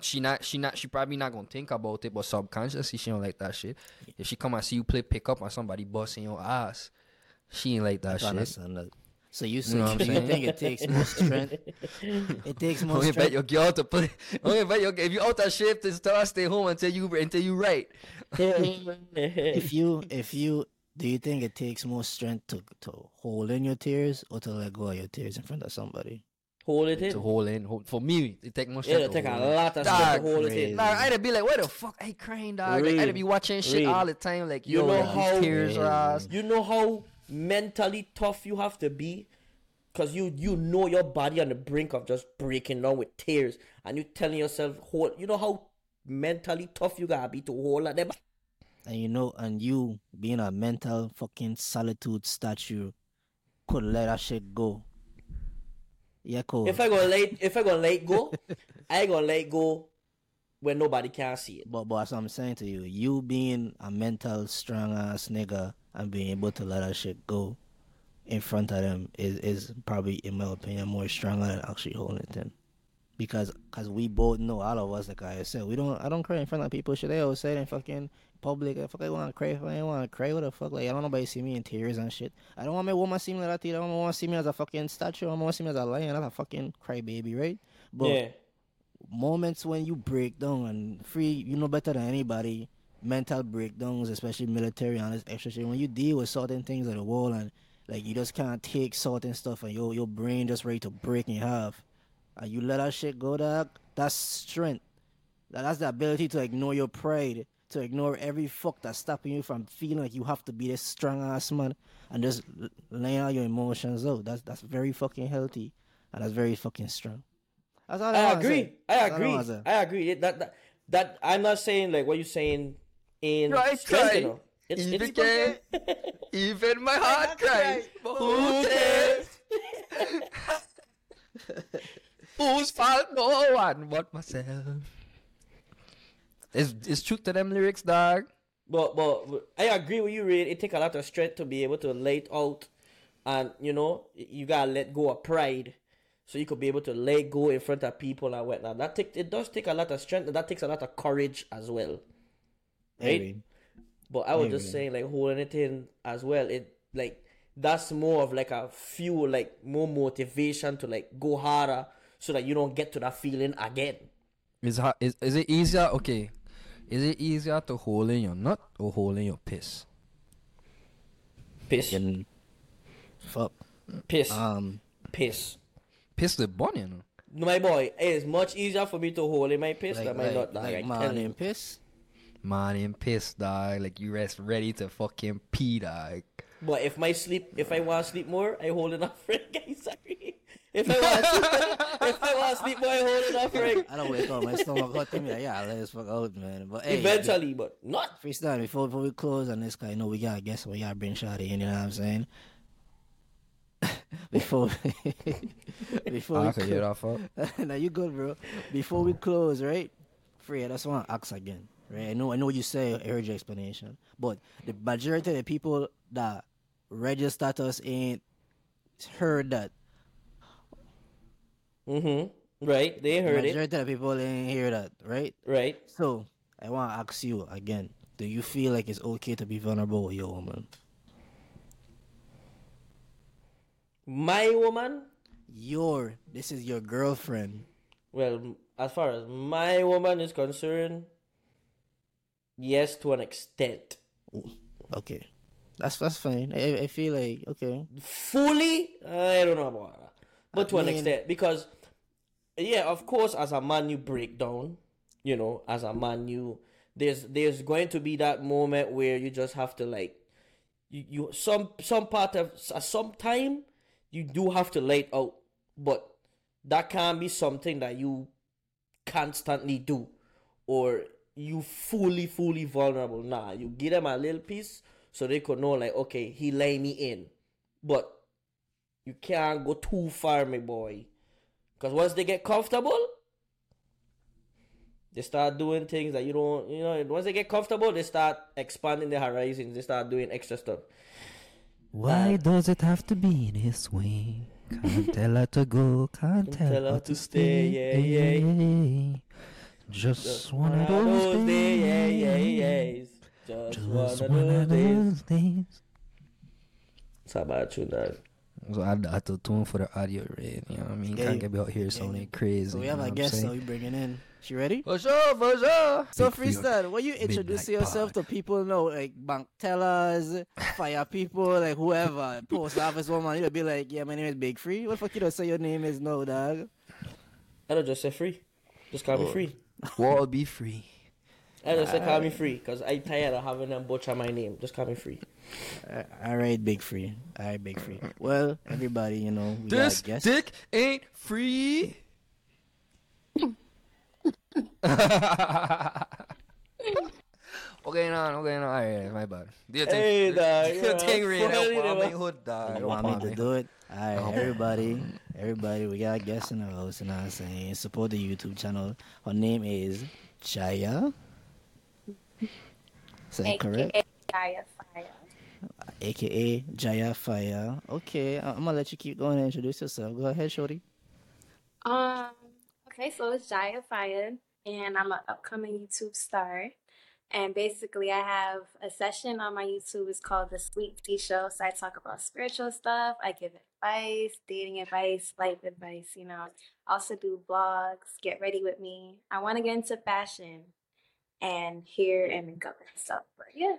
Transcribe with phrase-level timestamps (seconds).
[0.00, 3.22] She not she not she probably not gonna think about it, but subconsciously she don't
[3.22, 3.76] like that shit.
[4.16, 6.90] If she come and see you play pickup and somebody busting your ass,
[7.48, 8.34] she ain't like that shit.
[8.34, 8.90] that.
[9.30, 11.54] So you, know what I'm so you think it takes more strength?
[12.02, 14.10] It takes more Don't bet your girl to play.
[14.44, 17.06] Don't bet your if you out that shift, just tell her stay home until you
[17.14, 17.88] until you right.
[18.32, 20.64] if you if you
[20.96, 24.50] do you think it takes more strength to to hold in your tears or to
[24.50, 26.24] let go of your tears in front of somebody?
[26.68, 27.12] Hold it To in.
[27.22, 29.12] hold in, hold, for me, it take more It'll strength.
[29.14, 30.76] take to a hold lot of Dog, stuff to hold it in.
[30.76, 32.82] Like, I'd be like, where the fuck I crying, dog?
[32.84, 33.12] Like, I'd Real.
[33.14, 33.90] be watching shit Real.
[33.90, 34.50] all the time.
[34.50, 36.28] Like, You yo, know like, how- tears are ass.
[36.30, 39.26] You know how mentally tough you have to be?
[39.92, 43.56] Because you, you know your body on the brink of just breaking down with tears.
[43.86, 45.12] And you telling yourself, hold.
[45.18, 45.62] You know how
[46.06, 48.10] mentally tough you gotta be to hold at them?
[48.86, 52.92] And you know, and you being a mental fucking solitude statue
[53.66, 54.82] could let that shit go.
[56.28, 56.68] Yeah, cool.
[56.68, 58.30] If I gonna let if I gonna let go,
[58.90, 59.88] I gonna let go
[60.60, 61.70] when nobody can see it.
[61.70, 62.82] But, but that's what I'm saying to you.
[62.82, 67.56] You being a mental strong ass nigga and being able to let that shit go
[68.26, 72.18] in front of them is, is probably, in my opinion, more stronger than actually holding
[72.18, 72.50] it in.
[73.18, 76.22] Because cause we both know, all of us, like I said, we don't, I don't
[76.22, 76.94] cry in front of people.
[76.94, 78.08] Should they always say it in fucking
[78.40, 78.76] public?
[78.76, 80.70] If I want to cry, if I want to cry, what the fuck?
[80.70, 82.32] Like, I don't nobody see me in tears and shit.
[82.56, 83.68] I don't want my woman see me like that.
[83.68, 85.26] I don't want to see me as a fucking statue.
[85.26, 87.58] I don't want to see me as a lion, as a fucking crybaby, right?
[87.92, 88.28] But yeah.
[89.10, 92.68] moments when you break down and free, you know better than anybody.
[93.02, 95.66] Mental breakdowns, especially military and this extra shit.
[95.66, 97.50] When you deal with certain things at the wall and
[97.88, 101.28] like you just can't take certain stuff and your your brain just ready to break
[101.28, 101.82] in half,
[102.38, 103.68] and you let that shit go, dog.
[103.94, 104.84] That's strength.
[105.50, 109.42] That- That's the ability to ignore your pride, to ignore every fuck that's stopping you
[109.42, 111.74] from feeling like you have to be this strong ass man
[112.10, 114.24] and just l- laying out your emotions out.
[114.24, 115.72] That's that's very fucking healthy
[116.12, 117.22] and that's very fucking strong.
[117.88, 118.62] That's all I, I wanna agree.
[118.62, 118.72] say.
[118.88, 119.28] I agree.
[119.28, 119.62] wanna say.
[119.66, 120.14] I agree.
[120.14, 120.54] That, that
[120.90, 122.74] that I'm not saying like what you're saying
[123.22, 124.40] in Right, strength, you know.
[124.68, 125.56] It's, Even it's can-
[126.32, 127.88] Even my heart cries.
[128.04, 129.28] But who cares?
[132.38, 133.08] Whose fault?
[133.14, 134.46] No one but myself.
[136.52, 138.26] It's, it's truth to them lyrics, dog.
[138.68, 140.42] But, but but I agree with you, Ray.
[140.42, 142.68] It take a lot of strength to be able to lay it out,
[143.24, 145.74] and you know you gotta let go of pride,
[146.26, 148.78] so you could be able to lay go in front of people and whatnot.
[148.78, 150.96] That take it does take a lot of strength, and that takes a lot of
[150.96, 152.00] courage as well.
[153.00, 153.28] Right?
[153.28, 153.42] Maybe.
[154.10, 154.72] But I was Yeah, just yeah.
[154.72, 156.48] saying, like holding it in as well.
[156.48, 157.24] It like
[157.56, 161.86] that's more of like a fuel, like more motivation to like go harder,
[162.18, 163.96] so that you don't get to that feeling again.
[164.62, 165.88] Is, ha- is is it easier?
[165.92, 166.30] Okay,
[166.90, 169.86] is it easier to hold in your nut or hold in your piss?
[171.68, 172.26] Piss, Getting
[173.18, 173.52] fuck.
[174.08, 174.80] piss, Um,
[175.12, 175.58] piss.
[176.16, 177.02] Piss the bun, you know.
[177.32, 180.06] No, my boy, it is much easier for me to hold in my piss like,
[180.06, 180.54] than my like, nut.
[180.54, 181.24] dog, like I man tell you.
[181.26, 181.78] and piss.
[182.42, 183.80] Man, I'm pissed, dog.
[183.82, 186.22] Like you rest ready to fucking pee, dog.
[186.62, 189.42] But if my sleep, if I want to sleep more, I hold it up, friend.
[189.52, 190.07] Guys, sorry.
[190.74, 193.50] If I want to sleep, if I want to sleep more, I hold it up,
[193.52, 193.84] friend.
[193.88, 195.32] I don't wake up, my stomach hurt to me.
[195.32, 196.66] Like, yeah, let us fuck out, man.
[196.70, 198.22] But hey, Eventually, but not.
[198.22, 199.90] freestyle before before we close on this guy.
[199.90, 201.60] You know we gotta guess we gotta bring Shotty in.
[201.60, 202.26] You know what I'm saying?
[204.30, 204.68] before
[206.04, 207.58] before we I could get close, off up.
[207.58, 208.36] now you good, bro.
[208.72, 209.90] Before we close, right?
[210.40, 210.64] Free.
[210.64, 212.08] I just want to ask again, right?
[212.08, 212.94] I know I know you say.
[212.94, 216.44] I heard your explanation, but the majority of the people that
[216.90, 218.22] register us ain't
[219.18, 219.70] heard that.
[221.88, 222.68] Mm-hmm.
[222.68, 223.02] Right?
[223.02, 223.54] They heard it.
[223.56, 225.34] majority of people ain't hear that, right?
[225.46, 225.78] Right?
[225.96, 226.26] So
[226.60, 230.04] I want to ask you again: Do you feel like it's okay to be vulnerable
[230.04, 230.66] with your woman?
[234.06, 235.02] My woman,
[235.48, 237.64] Your this is your girlfriend.
[238.12, 241.04] well, as far as my woman is concerned,
[242.56, 243.96] yes, to an extent.
[244.94, 245.26] Okay,
[245.78, 246.52] that's that's fine.
[246.54, 247.86] I, I feel like okay.
[248.00, 250.12] Fully, I don't know about that.
[250.54, 251.66] But to an extent, because,
[252.58, 254.76] yeah, of course, as a man, you break down.
[255.22, 256.58] You know, as a man, you
[256.96, 260.16] there's there's going to be that moment where you just have to like,
[260.90, 263.62] you, you some some part of some time
[264.10, 265.34] you do have to let out,
[265.76, 266.08] but
[266.64, 268.28] that can't be something that you
[269.06, 270.08] constantly do
[270.66, 271.02] or
[271.34, 275.70] you fully fully vulnerable nah you give them a little piece so they could know
[275.70, 277.24] like okay he lay me in
[277.82, 278.20] but
[279.06, 281.06] you can't go too far my boy
[281.78, 282.98] because once they get comfortable
[285.12, 288.36] they start doing things that you don't you know once they get comfortable they start
[288.56, 290.80] expanding their horizons they start doing extra stuff
[291.90, 294.48] Why does it have to be this way?
[294.70, 297.68] Can't tell her to go, can't tell, her to stay.
[297.68, 298.32] yeah, yeah.
[298.38, 299.16] yeah.
[299.90, 301.80] Just one of those days.
[301.80, 303.06] yeah, yeah, yes.
[303.46, 305.06] Just, Just one one of of those days.
[305.08, 305.82] those days.
[307.24, 308.18] It's about you, dog.
[308.72, 311.16] So I had to tune for the audio rate, you know what I mean?
[311.16, 312.70] Yeah, Can't get me out here sounding crazy.
[312.70, 313.50] So we you have know a guest that saying?
[313.52, 314.20] we bringing in.
[314.40, 314.82] She ready?
[314.82, 316.06] For sure, for sure.
[316.12, 319.48] So Big for your freestyle, what you introduce black yourself to people know, like bank
[319.58, 320.44] tellers,
[320.76, 324.58] fire people, like whoever, post office woman, you'll be like, yeah, my name is Big
[324.58, 324.86] Free.
[324.86, 326.68] What the fuck you don't say your name is no dog?
[327.68, 328.40] I don't just say free.
[328.92, 329.56] Just call me free.
[329.96, 330.84] World be free.
[331.66, 334.56] I just say call me free because I'm tired of having them butcher my name.
[334.60, 335.18] Just call me free.
[335.90, 337.14] Uh, all right, Big Free.
[337.38, 337.98] All right, Big Free.
[338.18, 340.24] Well, everybody, you know, we This got guests.
[340.28, 341.96] dick ain't free.
[347.86, 348.66] okay, no, okay, no.
[348.68, 349.48] Alright, my bad.
[349.70, 350.00] Do your thing.
[350.02, 351.40] Hey, dog, Do your you're thing, Ray.
[351.40, 351.98] funny, Help dog.
[351.98, 352.78] my hood, dog.
[352.78, 353.66] You want me to do it?
[353.90, 355.02] All right, everybody,
[355.38, 358.94] everybody, we got guests in the house, and I'm saying support the YouTube channel.
[359.24, 360.04] Her name is
[360.42, 361.12] Chaya.
[363.38, 363.90] Is that correct?
[363.94, 365.06] AKA Jaya Fire.
[366.00, 367.80] AKA JaiyaFiyah.
[367.88, 370.16] Okay, I'm gonna let you keep going and introduce yourself.
[370.16, 370.82] Go ahead, Shorty.
[371.84, 372.30] Um,
[372.88, 376.70] okay, so it's JaiyaFiyah, and I'm an upcoming YouTube star.
[377.30, 380.08] And basically, I have a session on my YouTube.
[380.08, 381.50] It's called The Sweet Tea Show.
[381.54, 383.18] So I talk about spiritual stuff.
[383.22, 386.12] I give advice, dating advice, life advice.
[386.16, 386.46] You know,
[386.86, 388.16] I also do blogs.
[388.22, 389.16] Get ready with me.
[389.30, 390.62] I want to get into fashion
[391.40, 393.22] and hair and makeup and stuff.
[393.36, 393.76] But yeah.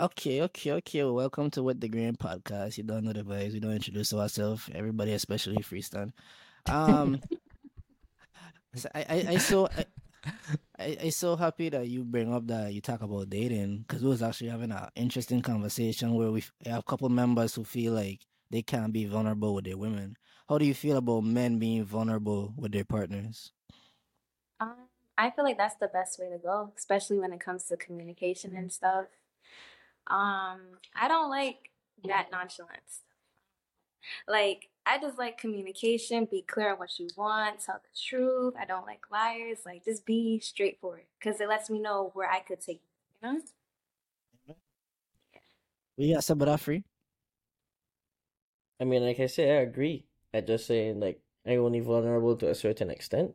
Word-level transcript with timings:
Okay, 0.00 0.42
okay, 0.42 0.72
okay. 0.72 1.02
Well, 1.04 1.14
welcome 1.14 1.50
to 1.52 1.62
With 1.62 1.80
the 1.80 1.88
Grain 1.88 2.14
podcast. 2.14 2.76
You 2.76 2.84
don't 2.84 3.04
know 3.04 3.12
the 3.12 3.22
vibes. 3.22 3.54
We 3.54 3.60
don't 3.60 3.72
introduce 3.72 4.12
ourselves. 4.12 4.68
Everybody, 4.74 5.12
especially 5.12 5.56
freestyle. 5.62 6.12
Um, 6.66 7.20
so 8.74 8.88
I, 8.94 9.00
I, 9.08 9.26
I 9.30 9.36
so 9.38 9.66
I, 9.66 9.84
I, 10.78 10.96
I 11.04 11.08
so 11.08 11.36
happy 11.36 11.70
that 11.70 11.88
you 11.88 12.04
bring 12.04 12.34
up 12.34 12.46
that 12.48 12.74
you 12.74 12.80
talk 12.80 13.02
about 13.02 13.30
dating 13.30 13.84
because 13.86 14.02
we 14.02 14.10
was 14.10 14.22
actually 14.22 14.50
having 14.50 14.72
an 14.72 14.88
interesting 14.94 15.40
conversation 15.40 16.14
where 16.14 16.30
we 16.30 16.44
have 16.66 16.80
a 16.80 16.82
couple 16.82 17.08
members 17.08 17.54
who 17.54 17.64
feel 17.64 17.94
like 17.94 18.20
they 18.50 18.62
can't 18.62 18.92
be 18.92 19.06
vulnerable 19.06 19.54
with 19.54 19.64
their 19.64 19.78
women. 19.78 20.16
How 20.48 20.58
do 20.58 20.66
you 20.66 20.74
feel 20.74 20.98
about 20.98 21.24
men 21.24 21.58
being 21.58 21.84
vulnerable 21.84 22.52
with 22.56 22.72
their 22.72 22.84
partners? 22.84 23.52
I 25.18 25.30
feel 25.30 25.44
like 25.44 25.58
that's 25.58 25.74
the 25.74 25.88
best 25.88 26.18
way 26.20 26.30
to 26.30 26.38
go, 26.38 26.72
especially 26.78 27.18
when 27.18 27.32
it 27.32 27.40
comes 27.40 27.64
to 27.64 27.76
communication 27.76 28.56
and 28.56 28.72
stuff. 28.72 29.06
Um, 30.06 30.60
I 30.94 31.08
don't 31.08 31.28
like 31.28 31.70
that 32.06 32.30
nonchalance. 32.30 33.02
Like, 34.28 34.68
I 34.86 34.98
just 34.98 35.18
like 35.18 35.36
communication, 35.38 36.26
be 36.30 36.42
clear 36.42 36.72
on 36.72 36.78
what 36.78 36.98
you 37.00 37.08
want, 37.16 37.60
tell 37.60 37.80
the 37.82 37.98
truth. 38.00 38.54
I 38.58 38.64
don't 38.64 38.86
like 38.86 39.10
liars. 39.10 39.58
Like, 39.66 39.84
just 39.84 40.06
be 40.06 40.38
straightforward 40.38 41.02
because 41.18 41.40
it 41.40 41.48
lets 41.48 41.68
me 41.68 41.80
know 41.80 42.10
where 42.14 42.30
I 42.30 42.38
could 42.40 42.60
take 42.60 42.80
you, 43.22 43.28
you 43.28 43.34
know? 43.34 43.40
We 45.98 46.12
got 46.14 46.24
some 46.24 46.40
of 46.40 46.46
that 46.46 46.60
free. 46.60 46.84
I 48.80 48.84
mean, 48.84 49.04
like 49.04 49.20
I 49.20 49.26
said, 49.26 49.48
I 49.50 49.60
agree. 49.62 50.06
I 50.32 50.40
just 50.40 50.66
saying 50.66 51.00
like 51.00 51.20
I 51.46 51.56
only 51.56 51.80
vulnerable 51.80 52.36
to 52.36 52.48
a 52.48 52.54
certain 52.54 52.90
extent. 52.90 53.34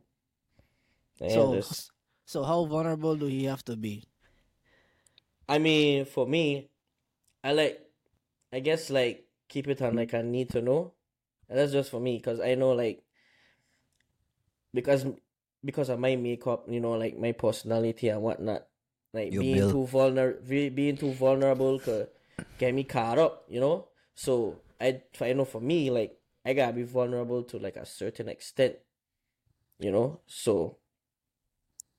And 1.20 1.30
So, 1.30 1.62
so 2.26 2.42
how 2.44 2.64
vulnerable 2.64 3.16
do 3.16 3.26
he 3.26 3.44
have 3.44 3.64
to 3.66 3.76
be? 3.76 4.04
I 5.48 5.58
mean, 5.58 6.04
for 6.04 6.26
me, 6.26 6.70
I 7.42 7.52
like, 7.52 7.80
I 8.52 8.60
guess 8.60 8.90
like 8.90 9.26
keep 9.48 9.68
it 9.68 9.82
on 9.82 9.96
like 9.96 10.14
I 10.14 10.22
need 10.22 10.50
to 10.50 10.62
know, 10.62 10.92
and 11.48 11.58
that's 11.58 11.72
just 11.72 11.90
for 11.90 12.00
me 12.00 12.16
because 12.16 12.40
I 12.40 12.54
know 12.54 12.72
like 12.72 13.02
because 14.72 15.06
because 15.64 15.88
of 15.88 15.98
my 15.98 16.16
makeup, 16.16 16.66
you 16.68 16.80
know, 16.80 16.92
like 16.92 17.18
my 17.18 17.32
personality 17.32 18.08
and 18.08 18.22
whatnot, 18.22 18.66
like 19.12 19.32
Your 19.32 19.42
being 19.42 19.56
build. 19.56 19.72
too 19.72 19.86
vulnerable, 19.86 20.40
being 20.70 20.96
too 20.96 21.12
vulnerable 21.12 21.78
could 21.78 22.08
get 22.58 22.74
me 22.74 22.84
caught 22.84 23.18
up, 23.18 23.44
you 23.48 23.60
know. 23.60 23.88
So 24.14 24.56
I 24.80 25.02
I 25.20 25.32
know 25.32 25.44
for 25.44 25.60
me, 25.60 25.90
like 25.90 26.18
I 26.44 26.52
gotta 26.54 26.72
be 26.72 26.82
vulnerable 26.82 27.42
to 27.44 27.58
like 27.58 27.76
a 27.76 27.86
certain 27.86 28.28
extent, 28.28 28.76
you 29.78 29.90
know. 29.90 30.20
So 30.26 30.78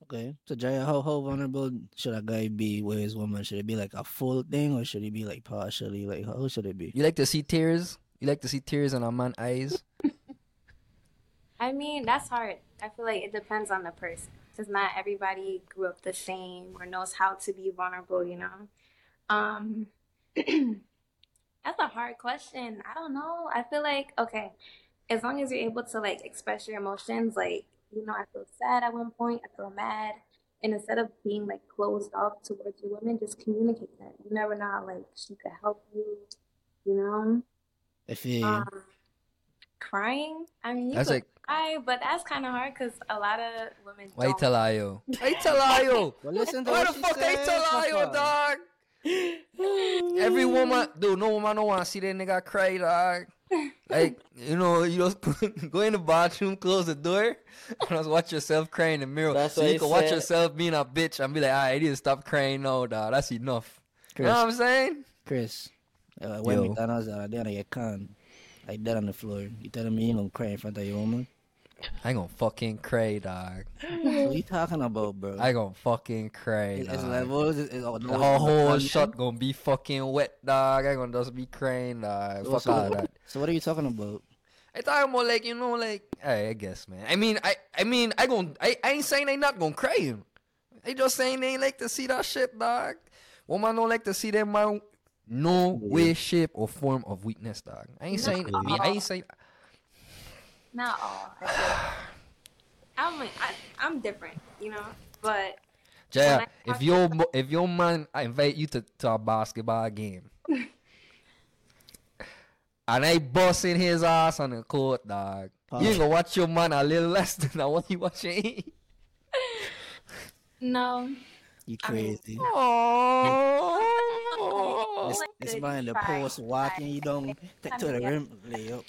Okay. 0.06 0.36
So 0.46 0.54
Jaiya, 0.54 0.86
how 0.86 1.02
how 1.02 1.20
vulnerable 1.20 1.70
should 1.96 2.14
a 2.14 2.22
guy 2.22 2.46
be 2.46 2.80
with 2.80 2.98
his 2.98 3.16
woman? 3.16 3.42
Should 3.42 3.58
it 3.58 3.66
be 3.66 3.74
like 3.74 3.92
a 3.94 4.04
full 4.04 4.44
thing 4.44 4.78
or 4.78 4.84
should 4.84 5.02
it 5.02 5.12
be 5.12 5.24
like 5.24 5.42
partially? 5.42 6.06
Like 6.06 6.24
how 6.24 6.46
should 6.46 6.66
it 6.66 6.78
be? 6.78 6.92
You 6.94 7.02
like 7.02 7.16
to 7.16 7.26
see 7.26 7.42
tears? 7.42 7.98
You 8.20 8.28
like 8.28 8.40
to 8.42 8.48
see 8.48 8.60
tears 8.60 8.94
in 8.94 9.02
a 9.02 9.10
man's 9.10 9.34
eyes? 9.36 9.82
I 11.60 11.72
mean, 11.72 12.04
that's 12.04 12.28
hard. 12.28 12.56
I 12.80 12.88
feel 12.90 13.04
like 13.04 13.22
it 13.22 13.32
depends 13.32 13.70
on 13.70 13.82
the 13.82 13.90
person. 13.90 14.28
Because 14.52 14.70
not 14.70 14.92
everybody 14.96 15.62
grew 15.68 15.86
up 15.86 16.02
the 16.02 16.12
same 16.12 16.76
or 16.78 16.86
knows 16.86 17.14
how 17.14 17.34
to 17.34 17.52
be 17.52 17.70
vulnerable, 17.76 18.24
you 18.24 18.38
know? 18.38 18.68
Um, 19.28 19.88
that's 20.36 21.78
a 21.78 21.88
hard 21.88 22.16
question. 22.18 22.82
I 22.88 22.94
don't 22.94 23.12
know. 23.12 23.50
I 23.52 23.64
feel 23.64 23.82
like, 23.82 24.12
okay, 24.18 24.52
as 25.10 25.22
long 25.22 25.42
as 25.42 25.50
you're 25.50 25.60
able 25.60 25.82
to 25.84 26.00
like 26.00 26.24
express 26.24 26.68
your 26.68 26.78
emotions, 26.78 27.36
like, 27.36 27.66
you 27.94 28.04
know, 28.06 28.12
I 28.12 28.24
feel 28.32 28.44
sad 28.58 28.82
at 28.82 28.92
one 28.92 29.10
point, 29.12 29.40
I 29.44 29.56
feel 29.56 29.70
mad. 29.70 30.14
And 30.62 30.72
instead 30.72 30.98
of 30.98 31.08
being 31.22 31.46
like 31.46 31.60
closed 31.68 32.12
off 32.14 32.42
towards 32.42 32.80
your 32.82 32.98
woman, 32.98 33.18
just 33.18 33.38
communicate 33.38 33.98
that. 33.98 34.14
You 34.24 34.34
never 34.34 34.54
know 34.54 34.84
like 34.86 35.04
she 35.14 35.34
could 35.34 35.52
help 35.62 35.84
you, 35.94 36.04
you 36.84 36.94
know? 36.94 37.42
If 38.08 38.22
he 38.22 38.42
Um, 38.42 38.64
crying. 39.78 40.46
I 40.64 40.72
mean, 40.74 40.88
you 40.88 40.94
That's 40.94 41.08
could 41.08 41.14
like- 41.16 41.42
cry, 41.42 41.78
but 41.84 42.00
that's 42.02 42.24
kind 42.24 42.44
of 42.46 42.52
hard 42.52 42.74
because 42.74 42.92
a 43.08 43.18
lot 43.18 43.38
of 43.38 43.68
women 43.84 44.10
Why 44.14 44.24
you 44.26 44.30
don't. 44.30 44.38
tell 44.38 44.54
her, 44.54 44.72
yo? 44.72 45.02
Why 45.20 45.28
you 45.28 45.36
tell 45.40 45.60
her, 45.60 45.90
well, 46.22 46.32
listen 46.32 46.64
to 46.64 46.70
Why 46.70 46.78
what 46.84 46.94
the 46.94 47.00
fuck 47.00 47.18
I 47.18 47.34
said, 47.34 47.44
tell 47.46 47.62
her, 47.62 47.88
yo, 47.88 48.06
Papa. 48.06 48.12
dog? 48.14 48.58
Every 50.18 50.44
woman, 50.44 50.88
dude, 50.98 51.18
no 51.18 51.30
woman 51.30 51.56
don't 51.56 51.66
want 51.66 51.80
to 51.80 51.84
see 51.84 52.00
that 52.00 52.16
nigga 52.16 52.44
cry, 52.44 52.76
dog. 52.78 53.26
Like, 53.88 54.18
you 54.36 54.56
know, 54.56 54.82
you 54.82 54.98
just 54.98 55.20
go 55.70 55.80
in 55.80 55.92
the 55.92 55.98
bathroom, 55.98 56.56
close 56.56 56.86
the 56.86 56.94
door, 56.94 57.36
and 57.68 57.88
just 57.88 58.08
watch 58.08 58.32
yourself 58.32 58.70
cry 58.70 58.88
in 58.88 59.00
the 59.00 59.06
mirror. 59.06 59.32
That's 59.32 59.54
so 59.54 59.64
you 59.64 59.78
can 59.78 59.88
watch 59.88 60.08
said. 60.08 60.14
yourself 60.16 60.56
being 60.56 60.74
a 60.74 60.84
bitch 60.84 61.24
and 61.24 61.32
be 61.32 61.40
like, 61.40 61.52
I 61.52 61.78
need 61.78 61.88
to 61.88 61.96
stop 61.96 62.24
crying 62.24 62.62
now, 62.62 62.86
dog. 62.86 63.12
That's 63.12 63.30
enough. 63.30 63.80
You 64.18 64.24
know 64.24 64.30
what 64.30 64.46
I'm 64.46 64.52
saying? 64.52 65.04
Chris, 65.24 65.68
uh, 66.20 66.38
when 66.38 66.56
Yo. 66.56 66.68
McDonald's 66.68 67.08
are 67.08 67.28
there, 67.28 67.48
you 67.48 67.64
can 67.70 68.16
like 68.66 68.82
dead 68.82 68.96
on 68.96 69.06
the 69.06 69.12
floor. 69.12 69.42
You 69.60 69.70
telling 69.70 69.94
me 69.94 70.06
you 70.06 70.14
gonna 70.14 70.30
cry 70.30 70.46
in 70.46 70.56
front 70.56 70.78
of 70.78 70.84
your 70.84 70.98
woman? 70.98 71.26
I 72.04 72.10
ain't 72.10 72.16
gonna 72.16 72.28
fucking 72.28 72.78
cry, 72.78 73.18
dog. 73.18 73.64
What 73.82 74.34
you 74.36 74.42
talking 74.42 74.80
about, 74.82 75.14
bro? 75.14 75.36
I 75.38 75.52
gonna 75.52 75.74
fucking 75.74 76.30
cry, 76.30 76.74
It- 76.80 76.86
it's 76.88 77.02
dog. 77.02 77.10
levels. 77.10 77.58
It's, 77.58 77.74
it's, 77.74 77.84
oh, 77.84 77.98
The 77.98 78.16
whole, 78.16 78.38
whole 78.38 78.78
shot 78.78 79.16
gonna 79.16 79.36
be 79.36 79.52
fucking 79.52 80.04
wet, 80.10 80.38
dog. 80.44 80.86
I 80.86 80.94
gonna 80.94 81.12
just 81.12 81.34
be 81.34 81.46
crying, 81.46 82.00
dog. 82.00 82.44
So, 82.46 82.52
Fuck 82.52 82.62
so, 82.62 82.72
all 82.72 82.90
that. 82.90 83.10
so 83.26 83.40
what 83.40 83.48
are 83.48 83.52
you 83.52 83.60
talking 83.60 83.86
about? 83.86 84.22
I 84.74 84.80
talking 84.80 85.10
about 85.12 85.26
like 85.26 85.44
you 85.44 85.54
know 85.54 85.72
like 85.72 86.04
I, 86.22 86.48
I 86.48 86.52
guess 86.52 86.86
man. 86.86 87.04
I 87.08 87.16
mean 87.16 87.38
I 87.42 87.56
I 87.78 87.84
mean 87.84 88.12
I 88.18 88.26
gon' 88.26 88.56
I, 88.60 88.76
I 88.84 88.92
ain't 88.92 89.04
saying 89.06 89.24
they 89.26 89.36
not 89.36 89.58
gonna 89.58 89.74
cry 89.74 89.96
you. 89.98 90.22
I 90.84 90.92
just 90.92 91.16
saying 91.16 91.40
they 91.40 91.54
ain't 91.54 91.62
like 91.62 91.78
to 91.78 91.88
see 91.88 92.06
that 92.08 92.24
shit, 92.26 92.58
dog. 92.58 92.96
Woman 93.46 93.74
don't 93.74 93.88
like 93.88 94.04
to 94.04 94.12
see 94.14 94.30
them 94.30 94.52
man 94.52 94.80
no 95.28 95.70
way, 95.82 96.14
shape, 96.14 96.50
or 96.54 96.68
form 96.68 97.04
of 97.06 97.24
weakness, 97.24 97.60
dog. 97.62 97.86
I 98.00 98.06
ain't 98.08 98.20
saying 98.20 98.44
me. 98.44 98.78
I 98.78 98.88
ain't 98.88 99.02
saying 99.02 99.24
Not 100.76 101.00
all. 101.00 101.32
I 101.40 101.46
feel 101.46 101.64
like. 101.64 101.80
I'm 102.98 103.18
like, 103.18 103.32
I, 103.40 103.50
I'm 103.80 104.00
different, 104.00 104.36
you 104.60 104.70
know. 104.70 104.84
But 105.22 105.56
Jaiya, 106.12 106.38
When 106.38 106.46
I 106.46 106.76
if 106.76 106.82
your 106.82 107.08
mo- 107.08 107.30
if 107.32 107.50
your 107.50 107.66
man 107.68 108.06
invite 108.14 108.56
you 108.56 108.66
to, 108.68 108.84
to 108.98 109.12
a 109.12 109.18
basketball 109.18 109.88
game. 109.90 110.28
And 112.88 113.04
I 113.04 113.18
busting 113.18 113.80
his 113.80 114.04
ass 114.04 114.38
on 114.38 114.50
the 114.50 114.62
court, 114.62 115.02
dog. 115.08 115.50
You 115.72 115.88
ain't 115.88 115.98
gonna 115.98 116.08
watch 116.08 116.36
your 116.36 116.46
man 116.46 116.70
a 116.72 116.84
little 116.84 117.08
less 117.18 117.34
than 117.34 117.60
I 117.60 117.66
want 117.66 117.90
you 117.90 117.98
watching. 117.98 118.62
no, 120.60 121.10
You 121.66 121.76
I 121.82 121.90
mean- 121.90 122.16
crazy? 122.22 122.38
Oh. 122.40 123.82
This, 125.08 125.20
this 125.40 125.60
man 125.60 125.78
in 125.80 125.86
the 125.86 125.94
post 125.94 126.38
walking, 126.38 126.86
you 126.86 127.00
don't 127.00 127.36
take 127.60 127.76
to 127.78 127.86
the 127.86 127.98
rim, 128.00 128.30
lay 128.48 128.70
up. 128.70 128.84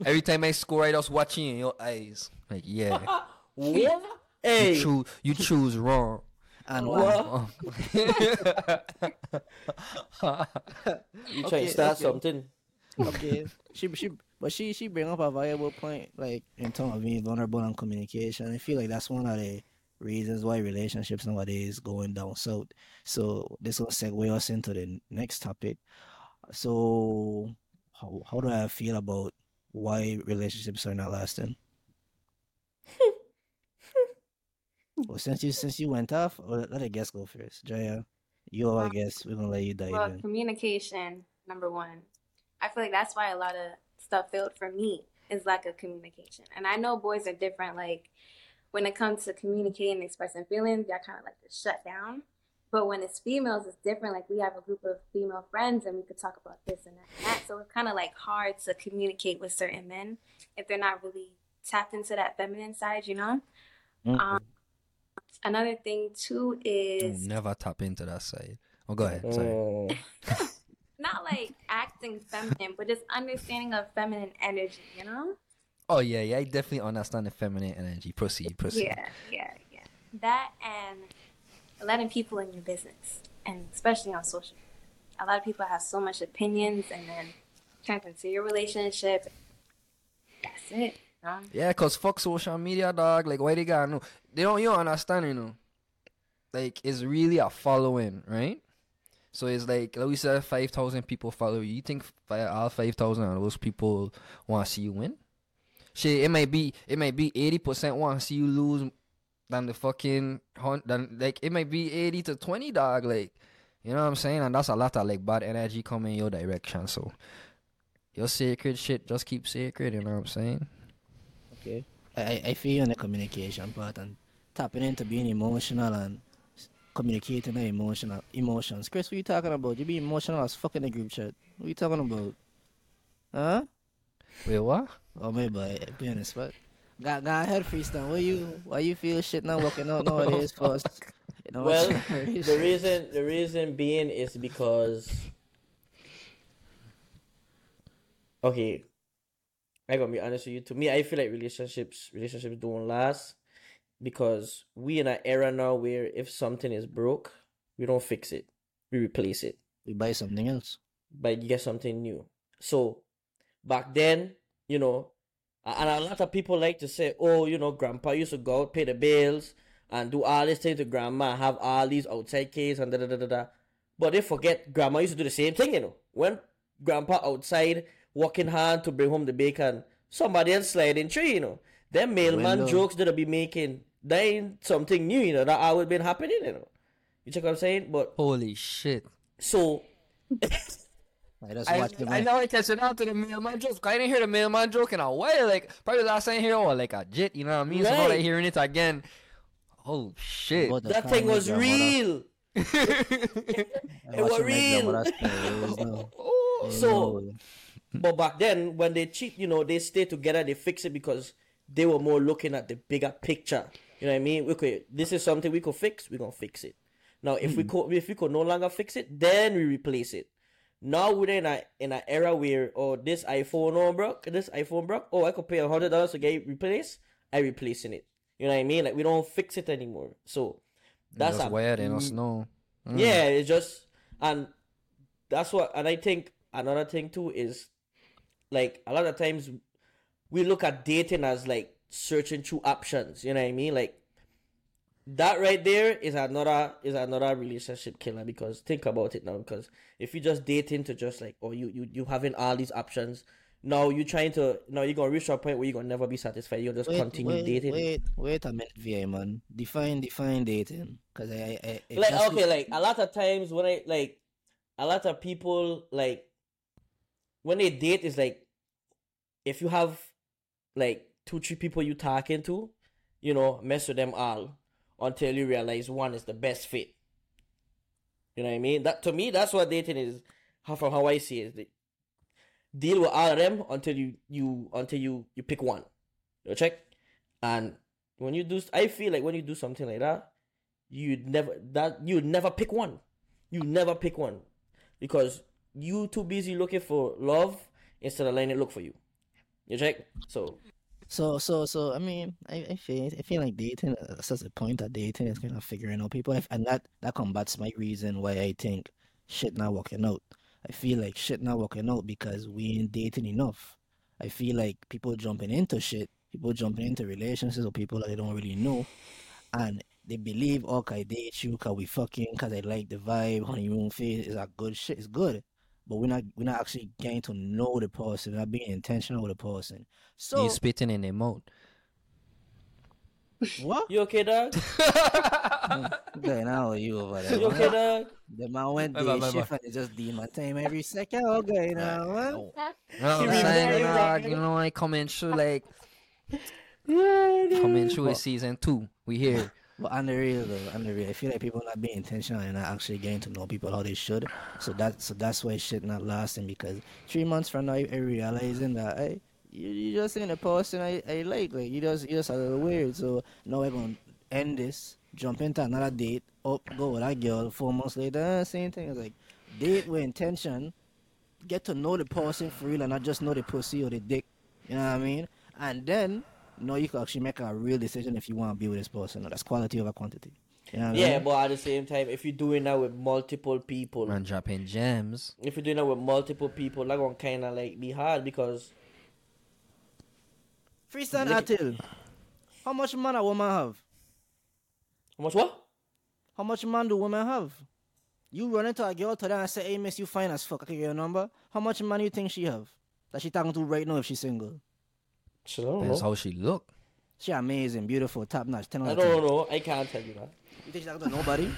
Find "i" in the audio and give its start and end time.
0.44-0.50, 0.84-0.92, 18.52-18.58, 28.50-28.68, 38.78-38.88, 42.60-42.68, 46.66-46.76, 76.38-76.42, 122.16-122.42, 122.46-122.54, 135.58-135.78, 149.88-149.96, 150.90-151.02, 183.08-183.12, 191.48-191.54, 191.70-191.78, 192.06-192.10, 192.36-192.46, 193.92-193.98, 196.38-196.40, 197.66-197.70, 202.56-202.60, 214.16-214.20, 225.24-225.32, 227.32-227.38, 228.60-228.64, 235.88-235.96, 243.48-243.52, 261.30-261.58, 261.62-261.80, 261.90-261.94, 263.66-263.82, 278.56-278.58, 281.06-281.18, 288.72-288.86, 301.94-302.00, 302.48-302.66, 302.70-302.74, 303.16-303.22, 308.32-308.52, 310.68-310.72, 314.20-314.28, 320.66-321.04, 322.52-322.58, 344.58-344.70, 351.08-351.12, 357.74-357.88, 358.98-359.20, 360.80-361.02, 361.08-361.22, 374.96-374.98, 380.96-380.98, 400.62-400.66, 405.62-405.66, 408.88-408.92, 409.50-409.58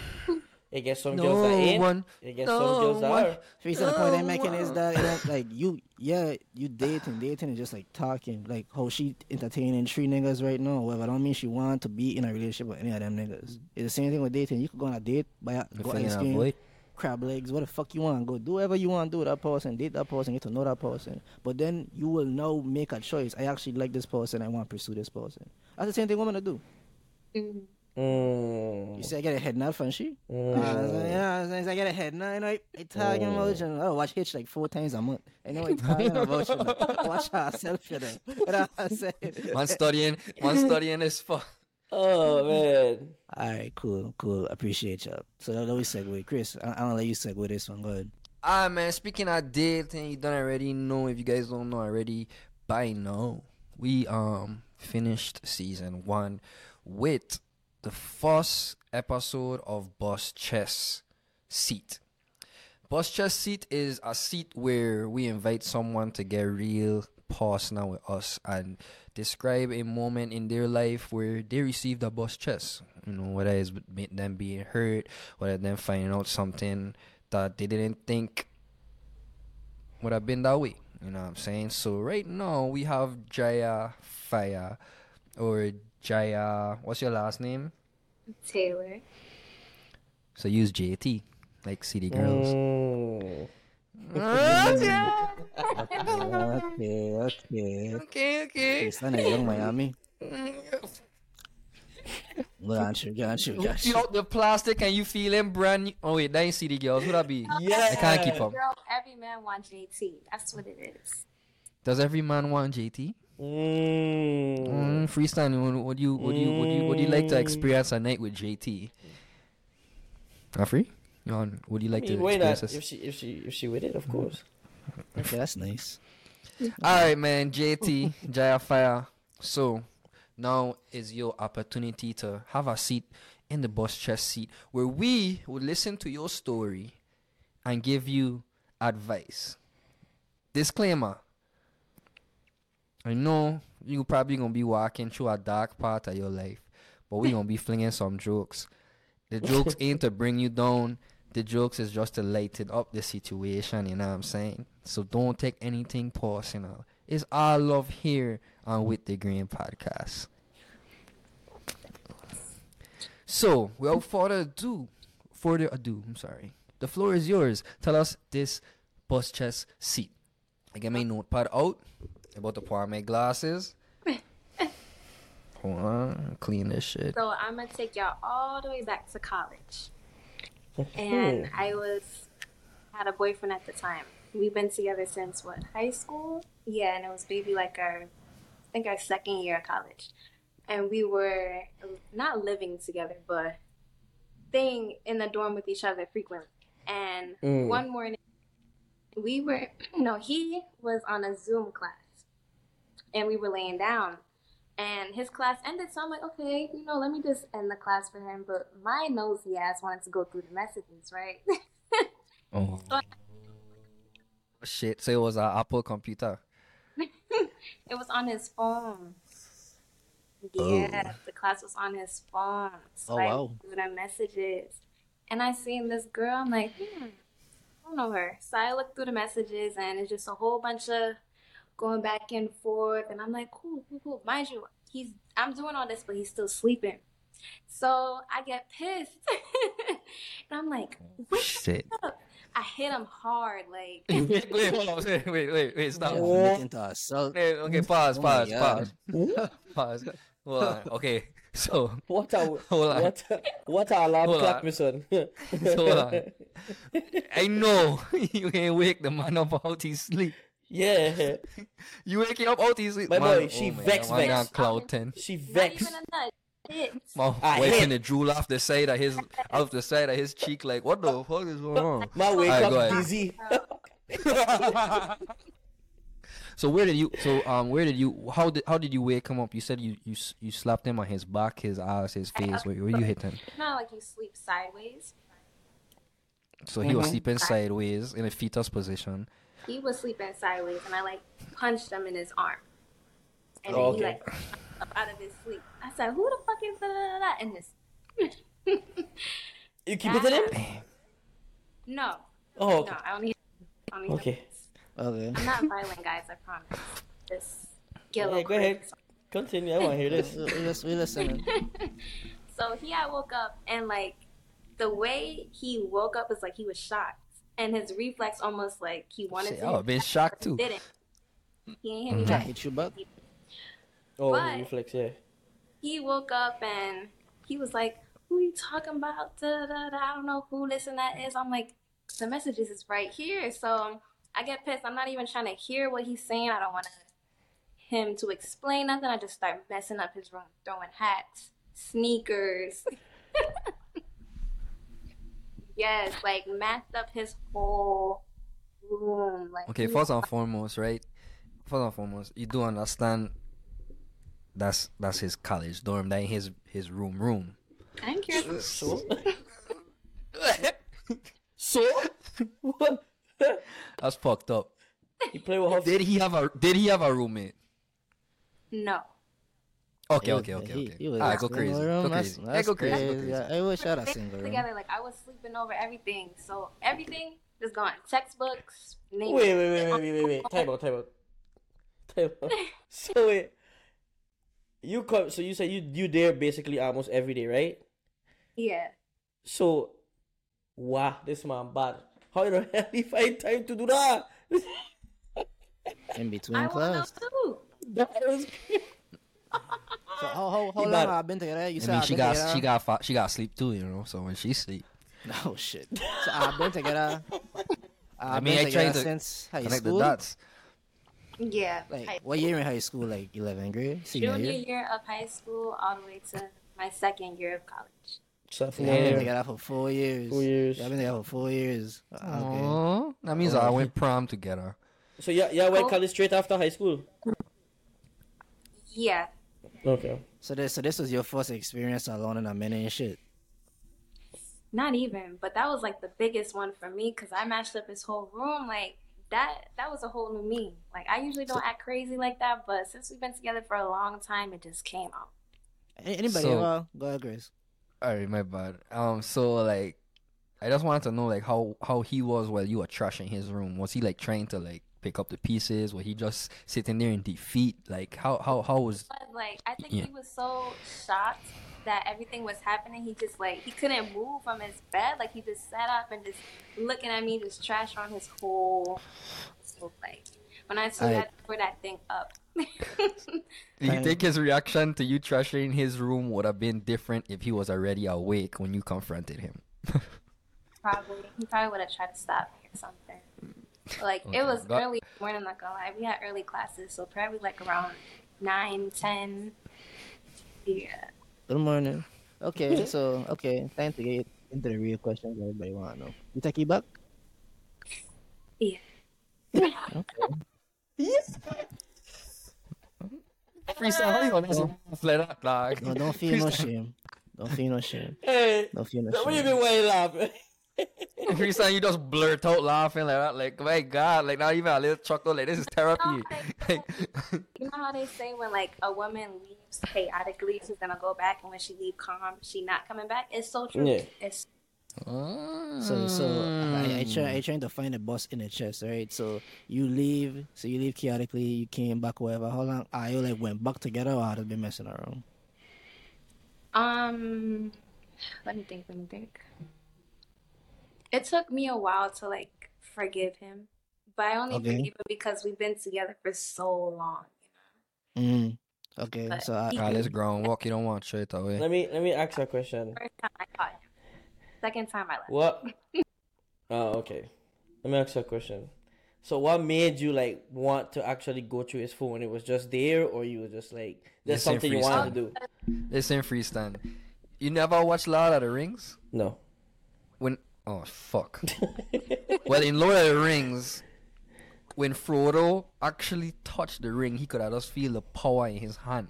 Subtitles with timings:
[0.74, 1.80] I guess some No girls are in.
[1.80, 3.38] one- I guess no some girls one- are.
[3.64, 7.20] Reason the point I'm Oh, making is that you know, like you, yeah, you dating,
[7.20, 10.80] dating, and just like talking, like how she entertaining three niggas right now.
[10.80, 13.16] Whatever, I don't mean she want to be in a relationship with any of them
[13.16, 13.58] niggas.
[13.76, 14.60] It's the same thing with dating.
[14.60, 16.54] You could go on a date, buy a, You go feeling ice that cream, void?
[16.96, 19.28] Crab legs, what the fuck you want, go do whatever you want to do with
[19.28, 21.20] that person, date that person, get to know that person.
[21.42, 23.34] But then you will now make a choice.
[23.38, 24.42] I actually like this person.
[24.42, 25.48] I want to pursue this person.
[25.76, 26.60] That's the same thing women to do.
[27.34, 27.62] Mhm.
[27.96, 28.98] Mm.
[28.98, 30.16] You say I get a head nod from she.
[30.30, 30.58] Mm.
[30.58, 32.34] Uh, yeah, I get a head nod.
[32.34, 33.66] You know, I, I talking about you.
[33.66, 35.22] I watch Hitch like four times a month.
[35.48, 36.56] I know I talking about you.
[36.56, 36.74] know.
[37.04, 38.08] Watch herself, you know.
[38.26, 39.14] You know what I'm saying?
[39.54, 41.46] Man studying, man studying this fuck.
[41.92, 43.08] Oh man.
[43.36, 44.46] All right, cool, cool.
[44.46, 45.24] Appreciate y'all.
[45.38, 46.26] So that we segue.
[46.26, 47.82] Chris, I, I'm gonna let you segue this one.
[47.82, 48.10] Go ahead.
[48.42, 51.08] Ah man, speaking of dating, you don't already know.
[51.08, 52.28] If you guys don't know already,
[52.66, 53.42] by now
[53.76, 56.40] we um finished season one
[56.84, 57.40] with
[57.82, 61.02] the first episode of Buss Chest
[61.48, 61.98] Seat.
[62.88, 68.00] Buss Chest Seat is a seat where we invite someone to get real personal with
[68.08, 68.76] us and
[69.16, 72.82] describe a moment in their life where they received a buss chest.
[73.06, 75.08] You know, whether it's be- them being hurt,
[75.38, 76.94] whether them finding out something
[77.30, 78.46] that they didn't think
[80.02, 80.76] would have been that way.
[81.02, 81.70] You know what I'm saying?
[81.70, 84.76] So right now we have JaiyaFiyah
[85.38, 85.72] or
[86.04, 87.72] Jaiya what's your last name?
[88.46, 89.00] Taylor.
[90.36, 91.22] So use JT.
[91.64, 92.54] Like City Girls.
[92.54, 93.48] Mm.
[94.16, 94.26] Okay,
[97.16, 97.94] okay.
[97.94, 98.86] okay, okay.
[98.86, 99.94] It's not a Yung Miami.
[102.66, 103.98] Got you, got you, You got feel you.
[103.98, 105.92] out the plastic and you feeling brand new.
[106.02, 107.04] Oh wait, that ain't City Girls.
[107.04, 107.46] Who that be?
[107.60, 107.88] Yeah.
[107.92, 108.52] I can't keep up.
[108.52, 110.14] Girl, every man wants JT.
[110.30, 111.24] That's what it is.
[111.84, 113.14] Does every man want JT?
[113.40, 114.66] Mm.
[114.66, 115.62] Mm, freestyle.
[115.62, 118.34] Would, would you would you would you would you like to experience a night with
[118.34, 118.90] JT?
[120.56, 120.90] Not free?
[121.26, 122.70] You would you like I to mean, why experience not?
[122.70, 122.78] this?
[122.78, 124.12] If she if she if she with it, of mm-hmm.
[124.12, 124.42] course.
[125.18, 125.98] Okay, that's nice.
[126.82, 127.50] All right, man.
[127.50, 129.08] JT JaiyaFiyah.
[129.40, 129.82] So
[130.38, 133.04] now is your opportunity to have a seat
[133.50, 136.94] in the buss chest seat where we will listen to your story
[137.64, 138.44] and give you
[138.80, 139.56] advice.
[140.52, 141.18] Disclaimer.
[143.04, 146.60] I know you probably gonna be walking through a dark part of your life,
[147.10, 148.68] but we gonna be flinging some jokes.
[149.30, 150.98] The jokes ain't to bring you down.
[151.36, 154.64] The jokes is just to lighten up the situation, you know what I'm saying?
[154.84, 156.86] So don't take anything personal.
[157.06, 160.28] It's all love here on With the Grain Podcast.
[163.26, 164.88] So, without further ado,
[165.30, 166.54] further ado, I'm sorry.
[166.78, 167.62] The floor is yours.
[167.82, 168.62] Tell us this
[169.06, 170.12] buss chest seat.
[170.74, 171.78] I get my notepad out.
[172.34, 173.74] About to pour my glasses.
[175.60, 177.14] Hold on, clean this shit.
[177.14, 179.90] So I'm gonna take y'all all the way back to college.
[180.96, 182.28] And I was
[182.92, 184.04] had a boyfriend at the time.
[184.32, 186.42] We've been together since what high school?
[186.66, 190.10] Yeah, and it was maybe like our, I think our second year of college,
[190.68, 191.62] and we were
[192.12, 193.58] not living together, but
[194.50, 196.48] staying in the dorm with each other frequently.
[196.86, 197.68] And Mm.
[197.68, 198.16] one morning,
[199.16, 202.24] we were no, he was on a Zoom class,
[203.14, 204.16] and we were laying down,
[204.78, 205.88] and his class ended.
[205.92, 208.44] So I'm like, okay, you know, let me just end the class for him.
[208.46, 211.40] But my nosy ass wanted to go through the messages, right?
[212.52, 212.80] Oh.
[214.64, 216.38] Shit, so it was an Apple computer.
[216.98, 217.50] it
[217.90, 219.14] was on his phone.
[220.52, 222.70] Yeah, the class was on his phone.
[222.94, 223.50] So Oh, I wow.
[223.60, 224.80] through the messages.
[225.30, 227.08] And I seen this girl, I'm like, hmm, I
[227.88, 228.38] don't know her.
[228.40, 231.16] So I looked through the messages and it's just a whole bunch of
[231.76, 233.04] going back and forth.
[233.10, 234.22] And I'm like, cool, cool, cool.
[234.24, 236.98] Mind you, he's I'm doing all this, but he's still sleeping.
[237.68, 239.12] So I get pissed.
[239.88, 239.98] and
[240.58, 241.86] I'm like, oh, wake Shit.
[242.02, 242.20] up.
[242.54, 245.04] I hit him hard, like wait, wait, hold on.
[245.04, 246.12] Wait, wait, wait, wait, stop.
[246.12, 246.94] Just looking to.
[247.12, 248.92] Okay, okay, pause, Oh pause, pause,
[249.74, 250.08] pause.
[250.46, 250.82] Hold on.
[250.92, 252.62] Okay, so What a Hold
[252.92, 253.02] on.
[253.02, 254.64] what a, what a alarm Hold clock, on.
[254.64, 255.04] my son.
[255.10, 256.22] hold on.
[257.36, 258.00] I know
[258.32, 260.32] you can wake the man up out his sleep.
[260.68, 261.36] Yeah,
[262.04, 263.08] You waking up out his sleep.
[263.10, 264.32] My boy, she man, vex, man, vex.
[264.40, 265.12] on cloud ten.
[265.16, 265.82] she not vexed.
[265.82, 266.30] even a nut.
[266.68, 267.14] Hits.
[267.14, 267.88] My I wiping hit.
[267.90, 269.16] the drool off the side of his
[269.52, 272.06] off the side of his cheek like what the fuck is going on?
[272.16, 273.04] My wake Alright, go up ahead.
[273.04, 273.32] dizzy.
[276.58, 279.28] So where did you so um where did you how did how did you wake
[279.28, 279.54] him up?
[279.54, 282.64] You said you you you slapped him on his back, his ass, his face.
[282.64, 283.38] Where, where you hit him?
[283.58, 285.12] Not like you sleep sideways.
[286.64, 287.10] So he was Mhm.
[287.10, 289.28] sleeping sideways in a fetus position.
[289.66, 291.20] He was sleeping sideways, and I like
[291.56, 292.58] punched him in his arm,
[293.64, 294.22] and Oh, then he like
[294.80, 295.62] up out of his sleep.
[295.82, 297.70] I said, "Who the fuck is da da da da?" And this,
[299.86, 300.82] You keep it in him?
[301.86, 302.16] No,
[302.58, 303.34] Oh, no, I don't need.
[303.92, 304.42] I need Okay.
[304.98, 305.32] Okay.
[305.36, 306.24] I'm not violent, guys.
[306.30, 306.80] I promise.
[307.30, 307.36] A
[308.12, 308.80] Yeah, go ahead.
[309.30, 309.74] Continue.
[309.74, 310.34] I want to hear this.
[310.36, 311.44] We, we, lis- we listening.
[312.58, 314.16] So he had woke up and like
[314.78, 317.20] the way he woke up was like he was shocked,
[317.58, 319.66] and his reflex almost like he wanted Shit, to.
[319.66, 320.56] I would've been shocked too.
[320.56, 320.82] didn't.
[321.82, 322.24] He ain't hit me mm-hmm.
[322.24, 322.42] Can back.
[322.46, 322.92] hit you back.
[324.18, 325.08] Oh, But- reflex, yeah.
[325.80, 327.08] He woke up and
[327.46, 327.96] he was like,
[328.28, 329.36] "Who you talking about?
[329.38, 329.96] Da, da, da.
[329.96, 331.74] I don't know who this and that is." I'm like,
[332.18, 334.00] "The messages is right here." So
[334.34, 334.84] I get pissed.
[334.84, 336.50] I'm not even trying to hear what he's saying.
[336.50, 336.88] I don't want
[337.76, 339.08] him to explain nothing.
[339.08, 342.84] I just start messing up his room, throwing hats, sneakers.
[345.76, 348.22] yes, like messed up his whole
[348.90, 349.50] room.
[349.52, 351.04] Like Okay, first and foremost, right?
[351.66, 353.30] First and foremost, you do understand
[354.54, 357.56] that's that's his college dorm, that ain't his his room room.
[358.02, 358.62] I didn't.
[358.62, 359.02] So?
[361.56, 361.90] so?
[362.60, 363.06] what?
[363.98, 364.70] That's fucked up.
[365.32, 365.80] You play with her?
[365.80, 367.54] Did he have a did he have a roommate?
[368.70, 369.00] No.
[370.08, 370.96] Okay, was- okay, okay, he- okay.
[370.98, 371.72] he was Alright, go crazy.
[371.72, 372.42] room, Go that's- crazy.
[372.52, 372.90] Yeah, go crazy.
[372.92, 373.14] Go crazy.
[373.16, 373.30] crazy.
[373.30, 374.44] Yeah, I wish I had a single room.
[374.46, 376.30] together like I was sleeping over everything.
[376.36, 377.92] So everything is gone.
[378.08, 380.50] Textbooks, name Wait, wait, wait, wait, wait, wait, wait.
[380.50, 381.08] Time out, time out.
[382.14, 382.52] Time out.
[382.88, 383.50] So wait.
[384.82, 387.78] You come so you say you you there basically almost every day, right?
[388.54, 388.88] Yeah.
[389.42, 389.90] So
[390.76, 391.96] wow, this man bad.
[392.32, 394.28] How the hell he find time to do that?
[396.16, 397.10] in between I class.
[397.94, 398.46] that was
[400.20, 401.08] So how how, how He long bad.
[401.10, 401.68] have been together?
[401.68, 402.54] You I said mean, I've she been got together?
[402.54, 404.04] she got fa- she got sleep too, you know.
[404.06, 404.84] So when she sleep,
[405.44, 405.86] Oh shit.
[406.24, 407.22] So I've been together.
[408.18, 409.98] I've I mean, been I trying together to since high connect the school.
[409.98, 410.36] dots.
[411.38, 411.82] Yeah.
[411.90, 413.06] Like high- what year in high school?
[413.06, 414.64] Like 11th grade, senior junior year.
[414.66, 416.42] year of high school all the way to
[416.78, 417.90] my second year of college.
[418.50, 419.18] sophomore Yeah, I've been year.
[419.18, 420.30] together for four years.
[420.30, 420.78] Four years.
[420.78, 422.02] Yeah, I've been together for four years.
[422.10, 422.64] Uh, Okay.
[422.64, 424.76] Aw, that means I went prom together.
[425.20, 425.88] So yeah, yeah, went Oh.
[425.90, 427.02] college straight after high school.
[428.94, 429.26] Yeah.
[429.86, 430.18] Okay.
[430.40, 433.18] So this so this was your first experience alone in a minute and shit.
[434.72, 437.88] Not even, but that was like the biggest one for me because I matched up
[437.88, 438.66] his whole room.
[438.66, 438.98] Like
[439.30, 440.74] that, that was a whole new me.
[440.92, 443.88] Like I usually don't act crazy like that, but since we've been together for a
[443.88, 445.28] long time, it just came out.
[446.04, 447.50] Anybody So- ever go ahead, Grace?
[448.04, 448.76] Alright, my bad.
[448.90, 449.96] Um, so like,
[450.60, 453.50] I just wanted to know like how how he was while you were trashing his
[453.50, 453.78] room.
[453.78, 455.94] Was he like trying to like pick up the pieces?
[455.94, 457.76] Was he just sitting there in defeat?
[457.88, 459.04] Like how how how was?
[459.04, 460.06] But like I think Yeah.
[460.06, 460.72] he was so
[461.06, 461.46] shocked
[461.84, 463.04] that everything was happening.
[463.04, 465.14] He just like he couldn't move from his bed.
[465.20, 466.38] Like he just sat up and just
[466.76, 469.00] looking at me, just trash on his whole.
[469.60, 470.24] So like
[470.66, 472.32] when I saw I- that for that thing up.
[472.56, 472.64] Do
[473.80, 477.52] you think his reaction to you trashing his room would have been different if he
[477.52, 479.60] was already awake when you confronted him?
[480.82, 483.20] probably he probably would have tried to stop me or something.
[484.02, 485.92] Like Okay, it was that- early morning, not gonna lie.
[485.98, 487.92] We had early classes, so probably like around
[488.40, 489.52] nine, ten.
[490.64, 491.04] Yeah.
[491.48, 492.04] Good morning.
[492.42, 496.14] Okay, so okay, time to get into the real questions everybody wanna know.
[496.34, 496.84] You take it back?
[498.58, 498.78] Yeah.
[503.76, 505.82] Freestyle, how you gonna play that, dog?
[505.82, 506.94] No, don't feel no shame.
[507.36, 508.16] Don't feel no shame.
[508.22, 509.46] Hey, Don't feel no what do you shame.
[509.52, 510.30] mean why you laughing?
[511.30, 514.78] Freestyle, you just blurt out laughing like that, like my god, like not even a
[514.78, 516.22] little chuckle, like this is therapy.
[516.68, 516.82] Like,
[517.58, 521.40] You know how they say when like a woman leaves chaotically, she's gonna go back,
[521.42, 523.28] and when she leave calm, she not coming back.
[523.30, 523.86] It's so true.
[523.86, 524.02] Yeah.
[524.20, 524.46] It's
[525.04, 529.12] So so I, I try I trying to find a boss in the chest, right?
[529.12, 532.50] So you leave so you leave chaotically, you came back whatever.
[532.50, 535.22] How long are you like went back together or had been messing around?
[536.74, 537.72] um.
[538.44, 538.84] Let me think.
[538.88, 539.40] Let me think.
[541.16, 543.68] It took me a while to like forgive him,
[544.16, 544.76] but I only Okay.
[544.76, 546.68] forgive him because we've been together for so
[547.02, 547.24] long.
[548.16, 548.58] Mm.
[548.98, 550.64] Okay, But so I, he- ah, let's ground walk.
[550.64, 551.58] You don't want straight away.
[551.58, 552.94] let me let me ask you a question.
[552.98, 553.78] First time I caught him.
[554.60, 555.30] Second time I left.
[555.30, 555.64] What?
[556.68, 557.30] Oh, okay.
[557.84, 558.68] Let me ask you a question.
[559.22, 562.10] So, what made you like want to actually go through his phone?
[562.12, 564.82] When it was just there, or you were just like, there's Listen, something you freestyle.
[564.82, 565.32] wanted to do?
[565.90, 566.76] Listen, freestand.
[567.38, 568.96] You never watched Lord of the Rings?
[569.12, 569.38] No.
[570.18, 571.42] When oh fuck.
[572.46, 573.82] well, in Lord of the Rings,
[574.74, 578.76] when Frodo actually touched the ring, he could have just feel the power in his
[578.78, 579.08] hand.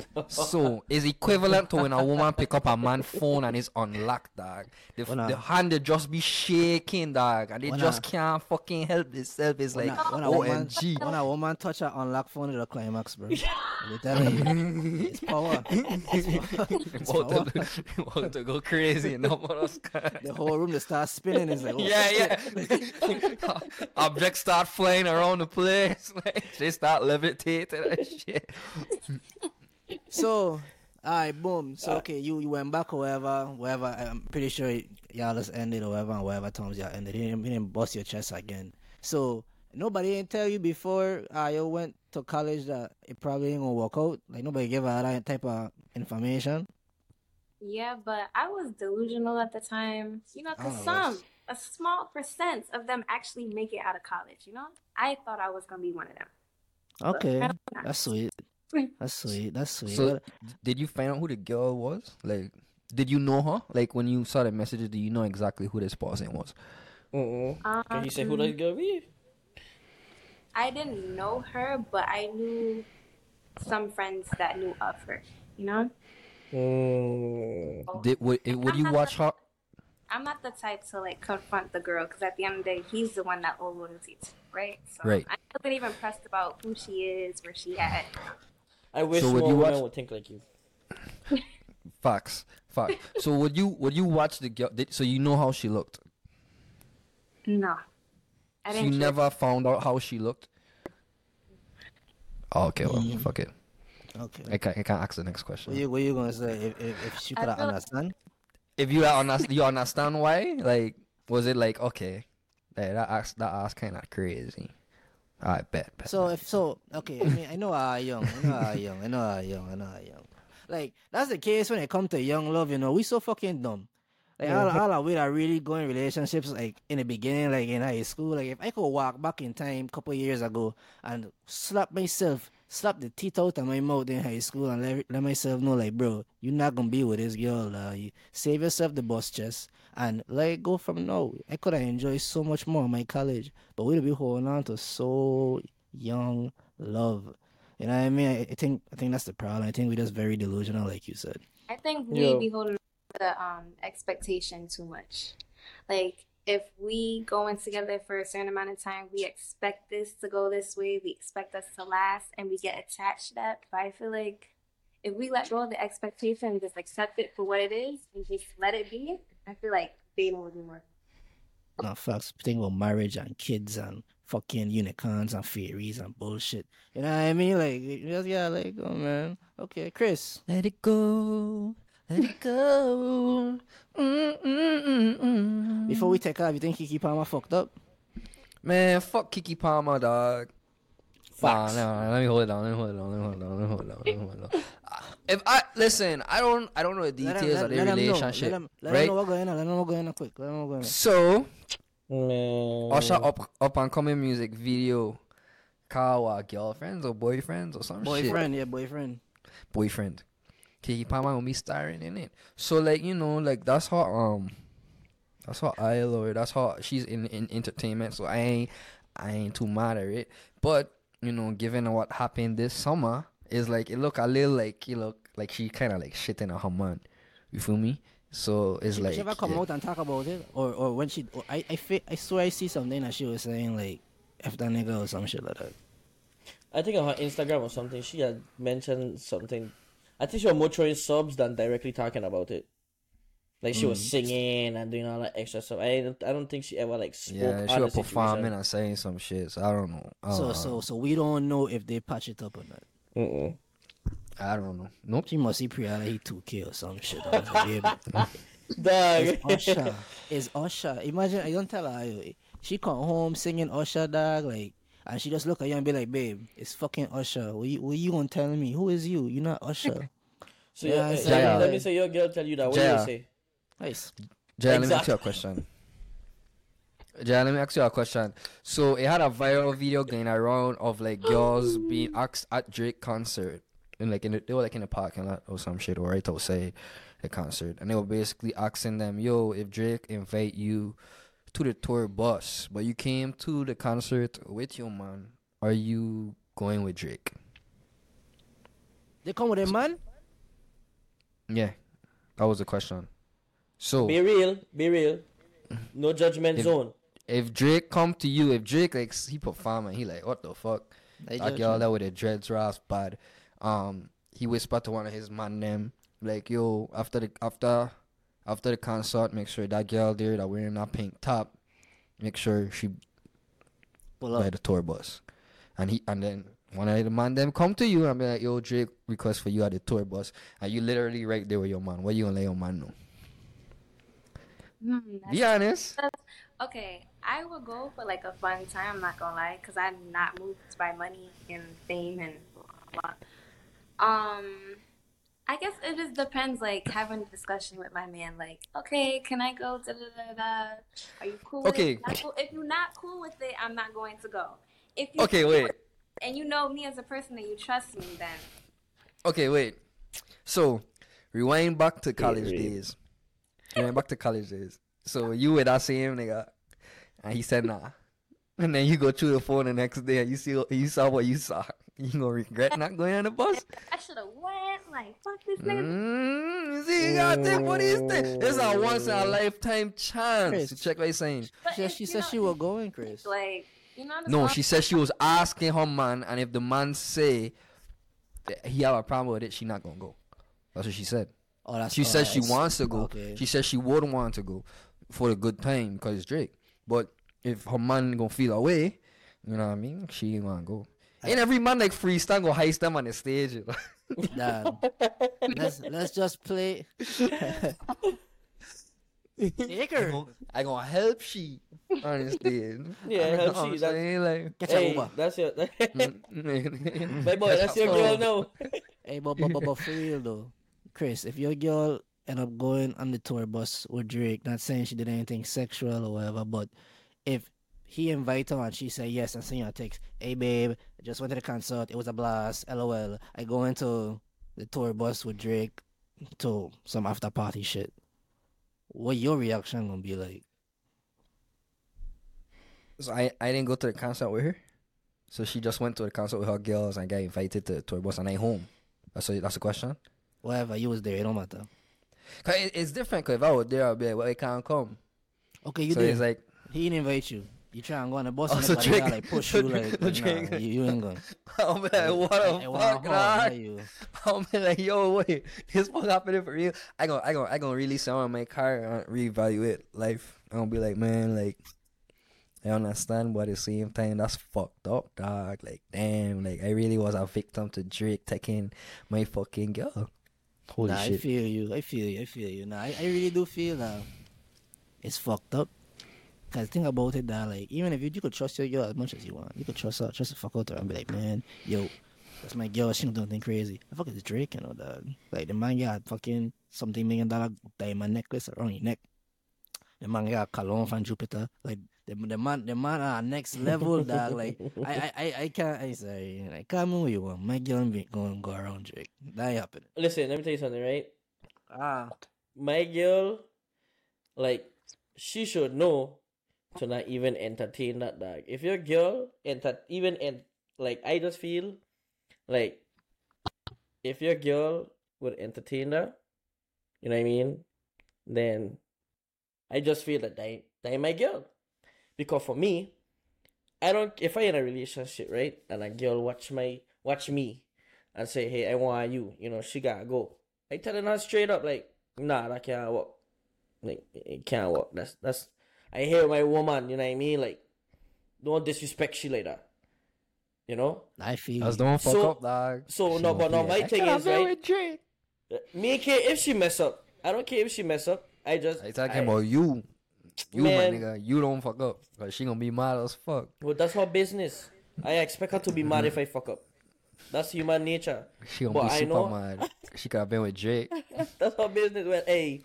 [0.28, 4.36] So it's equivalent to when a woman pick up a man phone and it's unlocked,
[4.36, 4.66] dog.
[4.96, 8.42] The, When the hand they just be shaking, dog, and they When just a- can't
[8.42, 9.58] fucking help themselves.
[9.60, 11.04] It's When like a, when a woman, OMG.
[11.04, 13.28] when a woman touch her unlocked phone, it'll climax, bro.
[13.90, 14.36] I'm telling
[15.00, 15.62] you, it's power.
[15.70, 16.66] It's power.
[16.70, 17.64] It's about, power.
[17.64, 19.16] to, about to go crazy.
[19.18, 19.78] No more else.
[20.22, 21.48] The whole room just starts spinning.
[21.48, 23.58] It's like, oh, yeah, yeah.
[23.96, 26.12] Objects start flying around the place.
[26.24, 28.50] Like they start levitating and shit.
[30.08, 30.60] So,
[31.04, 31.76] alright, boom.
[31.76, 33.86] So, okay, you, you went back or whatever, whatever.
[33.86, 34.70] I'm pretty sure
[35.12, 37.14] y'all just ended or whatever, and whatever times y'all ended.
[37.14, 38.72] You didn't, you didn't bust your chest again.
[39.00, 43.62] So, nobody didn't tell you before uh, you went to college that it probably ain't
[43.62, 44.20] gonna work out.
[44.28, 46.66] Like, nobody gave her that type of information.
[47.60, 50.22] Yeah, but I was delusional at the time.
[50.34, 51.18] You know, because some,
[51.48, 54.66] a small percent of them actually make it out of college, you know?
[54.96, 56.26] I thought I was to be one of them.
[57.00, 57.50] Okay, I
[57.84, 58.30] that's sweet.
[59.00, 59.54] That's sweet.
[59.54, 59.96] That's sweet.
[59.96, 60.20] So,
[60.62, 62.10] did you find out who the girl was?
[62.22, 62.50] Like,
[62.94, 63.62] did you know her?
[63.72, 66.54] Like, when you saw the messages, do you know exactly who this person was?
[67.12, 67.58] Mm-mm.
[67.90, 69.02] Can you say who Um, that girl be?
[70.54, 72.84] I didn't know her, but I knew
[73.60, 75.22] some friends that knew of her,
[75.56, 75.90] you know?
[76.52, 78.02] Mm.
[78.02, 79.32] Did would, eh, would you watch her?
[80.10, 82.70] I'm not the type to like confront the girl because at the end of the
[82.70, 84.78] day, he's the one that owes loyalty to, right?
[84.90, 85.26] So Right.
[85.28, 88.04] I'm not even pressed about who she is, where she at.
[88.94, 90.42] I wish So would more you women watch- would think like you.
[92.02, 92.94] Facts, facts.
[93.20, 94.70] so would you would you watch the girl?
[94.74, 95.98] Did, so you know how she looked.
[97.46, 97.76] No.
[98.64, 99.00] I You didn't care.
[99.00, 100.48] never found out how she looked.
[102.52, 103.20] Oh, okay, well, Mm.
[103.20, 103.50] fuck it.
[104.18, 104.44] okay.
[104.50, 105.74] I can't, I can't ask the next What question.
[105.74, 108.14] you, what you gonna say if, if, if she I could understand?
[108.76, 110.56] If you understand, you understand why?
[110.58, 110.96] Like,
[111.28, 112.26] was it like okay?
[112.76, 114.70] Like, that ask that ask kind of crazy.
[115.42, 115.90] I bet.
[115.98, 116.08] bet.
[116.08, 117.20] So if so, okay.
[117.20, 118.24] I mean, I know how young.
[118.24, 119.02] I know how young.
[119.02, 119.68] I know how young.
[119.70, 120.26] I know how young.
[120.68, 122.70] Like that's the case when it comes to young love.
[122.70, 123.88] You know, we so fucking dumb.
[124.38, 127.82] Like all, all our way that really going relationships, like in the beginning, like in
[127.82, 128.36] high school.
[128.36, 130.74] Like if I could walk back in time, couple years ago,
[131.04, 135.06] and slap myself, slap the teeth out of my mouth in high school, and let,
[135.10, 137.74] let myself know, like, bro, you're not gonna be with this girl.
[137.74, 141.32] Uh, you save yourself the buss chest and let it go from now.
[141.50, 144.76] I could have enjoyed so much more my college, but we'd be holding on to
[144.76, 145.60] so
[145.92, 147.34] young love.
[147.78, 148.28] You know what I mean?
[148.28, 149.62] I, I think I think that's the problem.
[149.66, 151.38] I think we're just very delusional, like you said.
[151.68, 152.38] I think we Yeah.
[152.38, 152.76] be holding
[153.18, 155.34] the um expectation too much.
[155.88, 160.12] Like if we go in together for a certain amount of time, we expect this
[160.14, 163.60] to go this way, we expect us to last, and we get attached to that.
[163.70, 164.48] But I feel like
[165.04, 168.00] if we let go of the expectation and just accept it for what it is
[168.14, 170.82] and just let it be, I feel like dating would be more.
[171.82, 172.32] No facts.
[172.42, 176.66] Think about marriage and kids and fucking unicorns and fairies and bullshit.
[176.94, 177.58] You know what I mean?
[177.58, 179.36] Like, you just yeah, like, go, man.
[179.58, 180.40] Okay, Chris.
[180.46, 181.74] Let it go.
[182.08, 183.58] Let it go.
[183.98, 185.88] Mm, mm, mm, mm.
[185.88, 187.70] Before we take off, you think Keke Palmer fucked up?
[188.62, 190.48] Man, fuck Keke Palmer, dog.
[191.42, 191.76] Nah, Facts.
[191.76, 192.62] nah, let me hold it down.
[192.62, 193.10] Let me hold it down.
[193.10, 193.50] Let me hold it down.
[193.50, 194.02] Let me hold it down.
[194.04, 194.62] Let me hold it down.
[195.28, 197.86] If I listen, I don't, I don't know the Let details him- of the let
[197.88, 198.02] him know.
[198.12, 199.00] relationship, Let him, let right?
[199.02, 199.56] him know what's going on.
[199.56, 200.32] Let him know what's going on quick.
[200.38, 201.46] Let him know what's going on.
[201.46, 201.46] So,
[202.08, 202.92] Man.
[202.92, 205.18] Usher up, up and coming music video,
[205.88, 208.04] Kawa girlfriends or boyfriends or some shit.
[208.04, 209.20] Boyfriend, yeah, boyfriend.
[209.72, 210.22] boyfriend.
[210.82, 212.32] Keke Palmer gonna be starring in it.
[212.56, 214.50] So like you know like that's her um,
[215.46, 218.14] that's her aisle or that's her she's in in entertainment.
[218.14, 218.70] So I ain't
[219.16, 220.28] I ain't too mad at it.
[220.60, 220.90] But
[221.20, 224.96] you know, given what happened this summer, is like it look a little like you
[224.96, 227.00] look like she kind of like shitting on her man.
[227.50, 228.00] You feel me?
[228.30, 229.58] So it's She, like she ever come yeah.
[229.60, 232.44] out and talk about it, or or when she, or I I, fe- I swear
[232.46, 234.00] I see something that she was saying like,
[234.42, 235.72] "F that nigga" or some shit like that.
[236.72, 239.70] I think on her Instagram or something, she had mentioned something.
[240.18, 242.64] I think she was more throwing subs than directly talking about it.
[243.60, 244.10] Like she was Mm.
[244.10, 245.78] singing and doing all that extra stuff.
[245.80, 248.52] I don't, I don't think she ever like spoke Yeah, she was performing situation.
[248.54, 249.50] and saying some shit.
[249.52, 250.10] So I don't know.
[250.22, 250.52] I don't So know.
[250.54, 252.82] so so we don't know if they patch it up or not.
[253.16, 253.56] Mm-mm.
[254.40, 254.88] I don't know.
[255.04, 255.26] Nope.
[255.28, 257.20] She must see Priyana he 2K or some shit.
[257.26, 258.26] I was like, yeah,
[258.80, 259.26] Dog.
[259.26, 259.94] It's Usher.
[260.30, 260.98] It's Usher.
[261.02, 262.22] Imagine I don't tell her
[262.62, 264.72] she come home singing Usher dog like
[265.06, 267.54] and she just look at you and be like, babe, it's fucking Usher.
[267.54, 268.72] What you, what you gonna tell me?
[268.72, 269.26] Who is you?
[269.26, 270.08] You're not Usher.
[270.74, 272.70] So Yeah, yeah, it's let, like- me, let me say your girl tell you that.
[272.70, 273.26] What do you say?
[273.78, 274.10] nice.
[274.58, 275.66] Jay, let me ask you a question.
[277.22, 278.32] Jay, let me ask you a question.
[278.62, 283.00] So it had a viral video going around of like girls being asked at Drake
[283.00, 283.62] concert.
[284.00, 286.08] And like in the, they were like in the parking lot or some shit or
[286.10, 286.72] right outside
[287.20, 287.76] the concert.
[287.80, 290.96] And they were basically asking them, yo, if Drake invite you
[291.52, 295.28] to the tour bus, but you came to the concert with your man,
[295.60, 297.30] are you going with Drake?
[299.24, 299.98] They come with a man.
[301.48, 301.70] Yeah,
[302.36, 303.06] that was the question.
[303.76, 305.18] So Be real, be real.
[305.94, 306.92] No judgment If- zone.
[307.32, 310.54] If Drake come to you, if Drake like he perform and he like what the
[310.54, 310.84] fuck,
[311.20, 311.80] They that judge girl him.
[311.80, 313.18] that with the dreads rasp bad,
[313.60, 317.90] um, he whispered to one of his man them like yo after the after
[318.46, 321.54] after the concert, make sure that girl there that wearing that pink top,
[322.20, 322.90] make sure she
[324.20, 324.52] Pull by up.
[324.52, 325.20] the tour bus,
[325.78, 328.42] and he and then one of the man them come to you and be like
[328.42, 331.70] yo Drake request for you at the tour bus, and you literally right there with
[331.70, 332.02] your man.
[332.02, 332.92] What you gonna let your man know?
[334.82, 334.98] Hmm,
[335.30, 335.98] Be honest.
[336.60, 338.96] Okay, I would go for like a fun time.
[338.96, 342.64] I'm not gonna lie, because I'm not moved by money and fame and blah,
[343.00, 343.14] blah.
[343.98, 344.76] Um,
[345.48, 346.60] I guess it just depends.
[346.60, 348.34] Like having a discussion with my man.
[348.38, 349.78] Like, okay, can I go?
[349.84, 350.68] Da, da, da, da.
[351.20, 351.62] Are you cool?
[351.62, 352.00] with it?
[352.08, 352.22] Okay.
[352.38, 354.46] If you're not cool with it, I'm not going to go.
[354.96, 355.70] If you Okay, wait.
[356.20, 358.28] and you know me as a person and you trust me, then
[359.24, 359.76] Okay, wait.
[360.44, 360.82] So,
[361.32, 362.56] rewind back to college read.
[362.58, 362.96] days.
[363.76, 364.78] Rewind back to college days.
[365.04, 366.46] So you with that same nigga,
[367.22, 367.90] and he said nah,
[368.58, 371.08] and then you go through the phone the next day and you see you saw
[371.08, 371.64] what you saw.
[371.98, 373.66] You gonna regret not going on the bus?
[373.92, 374.90] I should have went.
[374.90, 375.82] Like, fuck this nigga.
[375.84, 378.38] Mm, you see, you gotta take what these things.
[378.38, 380.50] This is a once in a lifetime chance.
[380.50, 380.68] Chris.
[380.70, 381.48] to check what he's saying.
[381.62, 383.26] But She, if, she you said know, she was going, Chris.
[383.26, 384.14] like, you know.
[384.26, 387.52] No, she said she was asking her man, and if the man say
[388.46, 390.16] that he have a problem with it, she not gonna go.
[390.74, 391.28] That's what she said.
[391.64, 393.02] Oh, that's She oh, said she wants to go.
[393.02, 393.36] Okay.
[393.36, 394.64] She said she would want to go
[395.10, 396.52] for the good time because it's Drake.
[396.86, 397.08] But
[397.44, 398.98] if her man gonna feel away,
[399.46, 400.06] you know what I mean?
[400.10, 400.86] She ain't gonna go.
[401.24, 403.52] Ain't every man like freestyle go heist them on the stage?
[403.54, 403.74] you know?
[404.36, 404.68] Dad,
[405.56, 406.86] let's let's just play.
[409.58, 410.24] Take her.
[410.54, 411.60] I gonna help she
[412.04, 412.80] on the stage.
[413.08, 415.10] Yeah, You know help what she, I'm that's- Like, Get Hey, your Uber.
[415.16, 415.52] that's your.
[417.24, 418.46] My boy, that's your girl now.
[419.04, 420.52] Hey, but, but, but, but for real though,
[420.94, 424.86] Chris, if your girl end up going on the tour bus with Drake, not saying
[424.86, 426.68] she did anything sexual or whatever, but
[427.26, 427.50] if
[427.84, 431.02] he invite her and she say yes and send you a text, hey babe, I
[431.02, 433.18] just went to the concert, it was a blast, lol.
[433.34, 434.20] I go into
[434.56, 435.80] the tour bus with Drake
[436.38, 437.92] to some after party shit.
[438.88, 440.42] What your reaction gonna be like?
[443.00, 444.56] So I, I didn't go to the concert with her.
[445.30, 447.82] So she just went to the concert with her girls and got invited to the
[447.82, 448.68] tour bus and I home.
[449.14, 449.96] That's a, that's the question.
[450.40, 451.62] Whatever, you was there, it don't matter.
[452.44, 453.24] Cause it, it's different.
[453.24, 454.96] Cause if I was there, I'd be like, well, I can't come.
[455.66, 456.10] Okay, you so did.
[456.10, 456.40] it's like,
[456.72, 457.46] he didn't invite you.
[457.72, 459.68] You try and go on the bus Oh, and so Drake- like push so you
[459.68, 461.18] like, so nah, you, you ain't going.
[461.58, 463.80] I'll be like, what the fuck, dog?
[464.26, 466.72] I'll be like, yo, wait, this fuck happening for real?
[466.98, 470.38] I gon' I gon' I gon' really on my car and reevaluate life.
[470.50, 471.56] I'm gonna be like, man, like,
[472.62, 475.60] I understand, but at the same time, that's fucked up, dog.
[475.62, 478.70] Like, damn, like, I really was a victim to Drake taking
[479.08, 480.10] my fucking girl.
[480.72, 481.74] Holy Nah, I feel you.
[481.74, 482.20] I feel you.
[482.22, 482.64] I feel you.
[482.66, 484.00] Nah, I, I really do feel that
[485.02, 485.68] it's fucked up.
[486.50, 488.94] Cause think about it, that like even if you, you could trust your girl as
[488.94, 490.94] much as you want, you could trust her, trust the fuck out her, and be
[490.94, 491.88] like, man, yo,
[492.42, 492.92] that's my girl.
[492.92, 493.80] She don't do nothing crazy.
[493.90, 495.06] I fuck is Drake, you know, dog.
[495.30, 497.48] Like the man got fucking something million dollar
[497.78, 498.98] diamond necklace around your neck.
[500.00, 501.48] The man got cologne from Jupiter.
[501.64, 504.32] Like the the man, the man are next level, dog.
[504.42, 505.80] Like I I I, I can't.
[505.80, 507.22] I say I can't move you.
[507.22, 507.42] Want.
[507.42, 509.10] My girl be going go around Drake.
[509.34, 509.88] That ain't happening.
[509.96, 511.06] Listen, let me tell you something, right?
[511.70, 512.08] Ah.
[512.54, 513.40] My girl,
[514.36, 514.68] like,
[515.16, 516.18] she should know
[516.76, 518.42] to not even entertain that dog.
[518.46, 520.44] If your girl enter even en-
[520.78, 521.76] like I just feel
[522.48, 522.80] like
[524.04, 524.90] if your girl
[525.20, 526.18] would entertain that,
[527.00, 527.64] you know what I mean,
[528.26, 528.76] then
[529.70, 531.46] I just feel that they they my girl.
[532.22, 532.92] Because for me,
[533.82, 537.62] I don't if I in a relationship, right, and a girl watch my watch me
[538.14, 540.36] and say, Hey, I want you, you know, she gotta go.
[540.70, 543.08] I telling her straight up like, nah, that can't work.
[543.82, 544.90] Like it can't work.
[544.92, 545.48] That's that's
[545.92, 547.40] I hear my woman, you know what I mean?
[547.40, 547.58] Like
[548.44, 549.66] don't disrespect she like that.
[550.68, 551.02] You know?
[551.18, 551.84] I feel Just you.
[551.84, 552.82] don't fuck So- up, dog.
[552.86, 555.00] So She no, but no, my like, thing is could've right.
[555.74, 557.04] Me care if she mess up.
[557.24, 558.28] I don't care if she mess up.
[558.46, 559.82] I just I talking I- about you.
[560.52, 560.92] You, Man.
[560.92, 561.20] my nigga.
[561.26, 561.98] You don't fuck up.
[562.18, 563.48] Cause she gonna be mad as fuck.
[563.62, 564.68] Well, that's her business.
[565.02, 566.58] I expect her to be mad if I fuck up.
[567.30, 568.26] That's human nature.
[568.46, 569.70] She gonna But be I super know- mad.
[569.94, 570.90] She could have been with Drake.
[571.38, 572.06] That's her business.
[572.06, 572.62] Well, hey,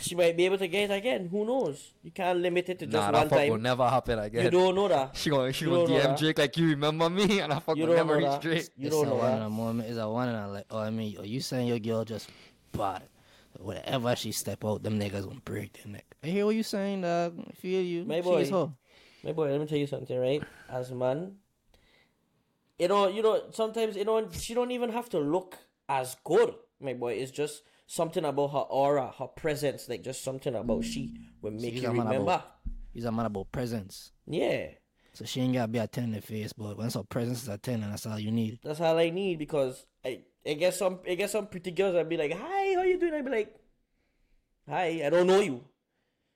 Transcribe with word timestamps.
she 0.00 0.14
might 0.14 0.36
be 0.36 0.44
able 0.44 0.58
to 0.58 0.68
get 0.68 0.90
it 0.90 0.94
again. 0.94 1.28
Who 1.28 1.44
knows? 1.46 1.92
You 2.02 2.10
can't 2.10 2.38
limit 2.38 2.68
it 2.68 2.78
to 2.80 2.86
just 2.86 2.92
nah, 2.94 3.04
one 3.04 3.28
that 3.28 3.30
fuck 3.30 3.48
will 3.48 3.58
never 3.58 3.88
happen 3.88 4.18
again. 4.18 4.44
You 4.44 4.50
don't 4.50 4.74
know 4.74 4.86
that. 4.88 5.16
She 5.16 5.30
gonna 5.30 5.52
she 5.52 5.64
You 5.64 5.70
gonna 5.86 5.88
DM. 5.88 6.18
Drake 6.18 6.38
like 6.38 6.56
you 6.58 6.68
remember 6.68 7.08
me 7.10 7.40
and 7.40 7.52
I 7.52 7.58
fuck 7.58 7.76
You 7.76 7.82
will 7.86 7.96
don't 7.96 8.06
never 8.06 8.20
know 8.20 8.26
reach 8.26 8.32
that. 8.34 8.42
Drake. 8.42 8.68
You 8.76 8.86
it's 8.88 8.96
don't 8.96 9.06
a 9.06 9.10
know 9.10 9.16
one 9.16 9.32
in 9.32 9.38
that. 9.40 9.46
a 9.46 9.50
moment. 9.50 9.88
It's 9.88 9.98
a 9.98 10.08
one 10.08 10.28
in 10.28 10.34
a 10.34 10.48
like. 10.48 10.64
Oh, 10.70 10.78
I 10.78 10.90
mean, 10.90 11.18
are 11.18 11.24
you 11.26 11.40
saying 11.40 11.68
your 11.68 11.78
girl 11.78 12.04
just 12.04 12.28
bought 12.72 13.02
it? 13.02 13.10
Whatever 13.58 14.14
she 14.16 14.32
step 14.32 14.64
out, 14.64 14.82
them 14.82 14.98
niggas 15.00 15.26
gonna 15.26 15.40
break 15.44 15.72
their 15.82 15.92
neck. 15.92 16.06
I 16.22 16.28
hear 16.28 16.44
what 16.46 16.54
you 16.54 16.62
saying, 16.62 17.02
dog. 17.02 17.38
I 17.48 17.52
feel 17.52 17.82
you. 17.82 18.04
My 18.04 18.16
She 18.16 18.22
boy. 18.22 18.40
is 18.42 18.50
her. 18.50 18.72
My 19.24 19.32
boy, 19.32 19.50
let 19.50 19.60
me 19.60 19.66
tell 19.66 19.78
you 19.78 19.86
something, 19.86 20.18
right? 20.18 20.42
As 20.68 20.90
man, 20.92 21.36
you 22.78 22.88
know, 22.88 23.08
you 23.08 23.22
know, 23.22 23.42
sometimes 23.52 23.96
you 23.96 24.04
know 24.04 24.28
she 24.32 24.54
don't 24.54 24.70
even 24.70 24.90
have 24.90 25.08
to 25.10 25.18
look 25.18 25.56
as 25.88 26.16
good, 26.24 26.54
my 26.80 26.94
boy. 26.94 27.14
It's 27.14 27.30
just 27.30 27.62
something 27.86 28.24
about 28.24 28.48
her 28.52 28.58
aura, 28.58 29.12
her 29.18 29.26
presence, 29.28 29.88
like 29.88 30.02
just 30.02 30.22
something 30.22 30.54
about 30.54 30.84
she 30.84 31.14
will 31.40 31.52
make 31.52 31.74
She's 31.74 31.82
you 31.82 31.88
a 31.90 31.92
man 31.94 32.06
remember. 32.06 32.22
about- 32.32 32.52
He's 32.92 33.04
a 33.04 33.12
man 33.12 33.26
about 33.26 33.52
presence. 33.52 34.12
Yeah, 34.26 34.68
So 35.12 35.24
she 35.26 35.40
ain't 35.42 35.52
gotta 35.54 35.68
be 35.68 35.78
a 35.78 35.86
10 35.86 36.04
in 36.04 36.12
the 36.12 36.20
face, 36.22 36.52
but 36.54 36.78
once 36.78 36.94
her 36.94 37.02
presence 37.04 37.42
is 37.42 37.48
a 37.48 37.58
10, 37.58 37.82
and 37.82 37.92
that's 37.92 38.06
all 38.06 38.18
you 38.18 38.30
need. 38.30 38.58
that's 38.64 38.80
all 38.80 38.96
I 38.98 39.10
need 39.10 39.38
because 39.38 39.84
I, 40.04 40.22
I 40.46 40.54
guess 40.54 40.78
some, 40.78 41.00
I 41.06 41.14
guess 41.14 41.32
some 41.32 41.46
pretty 41.48 41.72
girls 41.72 41.94
I'd 41.94 42.08
be 42.08 42.16
like, 42.16 42.32
"Hi, 42.32 42.65
doing?" 42.98 43.14
I'd 43.14 43.24
be 43.24 43.30
like, 43.30 43.54
"Hi, 44.68 45.02
I 45.04 45.10
don't 45.10 45.26
know 45.26 45.40
you." 45.40 45.64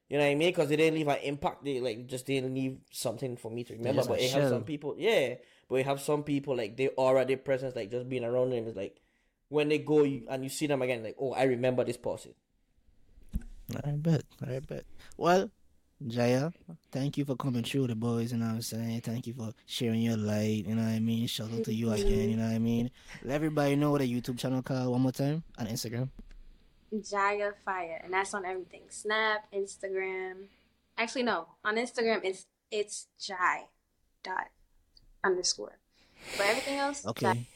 You 0.09 0.19
know 0.19 0.25
what 0.25 0.33
I 0.33 0.35
mean? 0.35 0.49
Because 0.49 0.69
they 0.69 0.77
didn't 0.77 0.99
leave 0.99 1.09
an 1.09 1.19
impact. 1.23 1.65
They 1.65 1.81
like 1.81 2.07
just 2.09 2.27
didn't 2.27 2.53
leave 2.53 2.79
something 2.91 3.37
for 3.37 3.51
me 3.51 3.63
to 3.65 3.75
remember. 3.75 4.03
But 4.05 4.21
it 4.21 4.33
have 4.33 4.49
some 4.49 4.65
people, 4.65 4.97
yeah. 4.99 5.35
But 5.69 5.75
we 5.75 5.83
have 5.85 6.01
some 6.01 6.25
people 6.25 6.57
like 6.57 6.77
they 6.77 6.89
aura, 6.89 7.25
their 7.25 7.37
presence, 7.37 7.77
like 7.77 7.91
just 7.93 8.09
being 8.09 8.25
around 8.25 8.51
them 8.51 8.67
is 8.67 8.75
like 8.75 9.01
when 9.49 9.69
they 9.69 9.79
go 9.79 10.03
you, 10.03 10.27
and 10.29 10.43
you 10.43 10.51
see 10.51 10.67
them 10.67 10.83
again, 10.83 11.05
like 11.05 11.17
oh, 11.21 11.33
I 11.33 11.45
remember 11.45 11.85
this 11.85 11.97
person. 11.97 12.35
I 13.85 13.93
bet. 13.93 14.25
I 14.45 14.59
bet. 14.59 14.85
Well, 15.17 15.49
Jaiya, 16.05 16.53
thank 16.91 17.19
you 17.19 17.25
for 17.25 17.37
coming 17.37 17.63
through 17.63 17.87
the 17.87 17.95
boys, 17.95 18.33
you 18.33 18.39
know 18.39 18.47
what 18.47 18.55
I'm 18.55 18.63
saying? 18.63 19.03
Thank 19.03 19.27
you 19.27 19.35
for 19.35 19.53
sharing 19.67 20.01
your 20.01 20.17
light, 20.17 20.65
you 20.67 20.75
know 20.75 20.83
what 20.83 20.89
I 20.93 20.99
mean? 20.99 21.27
Shout 21.27 21.53
out 21.53 21.65
to 21.65 21.75
you 21.75 21.93
again, 21.93 22.31
you 22.31 22.37
know 22.37 22.47
what 22.47 22.55
I 22.55 22.59
mean? 22.59 22.91
Let 23.23 23.35
everybody 23.35 23.77
know 23.77 23.91
what 23.91 24.01
a 24.01 24.05
YouTube 24.05 24.39
channel 24.39 24.63
called 24.63 24.89
one 24.89 25.03
more 25.03 25.13
time 25.13 25.45
on 25.59 25.67
Instagram. 25.67 26.09
Jaya 26.99 27.53
Fire, 27.64 28.01
and 28.03 28.12
that's 28.12 28.34
on 28.34 28.45
everything: 28.45 28.82
Snap, 28.88 29.47
Instagram. 29.55 30.47
Actually, 30.99 31.22
no, 31.22 31.47
on 31.64 31.76
Instagram 31.76 32.20
it's 32.24 32.47
it's 32.70 33.07
Jai 33.18 33.66
dot 34.22 34.49
underscore. 35.24 35.78
But 36.36 36.47
everything 36.47 36.78
else, 36.78 37.03
Jai. 37.03 37.11
Okay. 37.11 37.47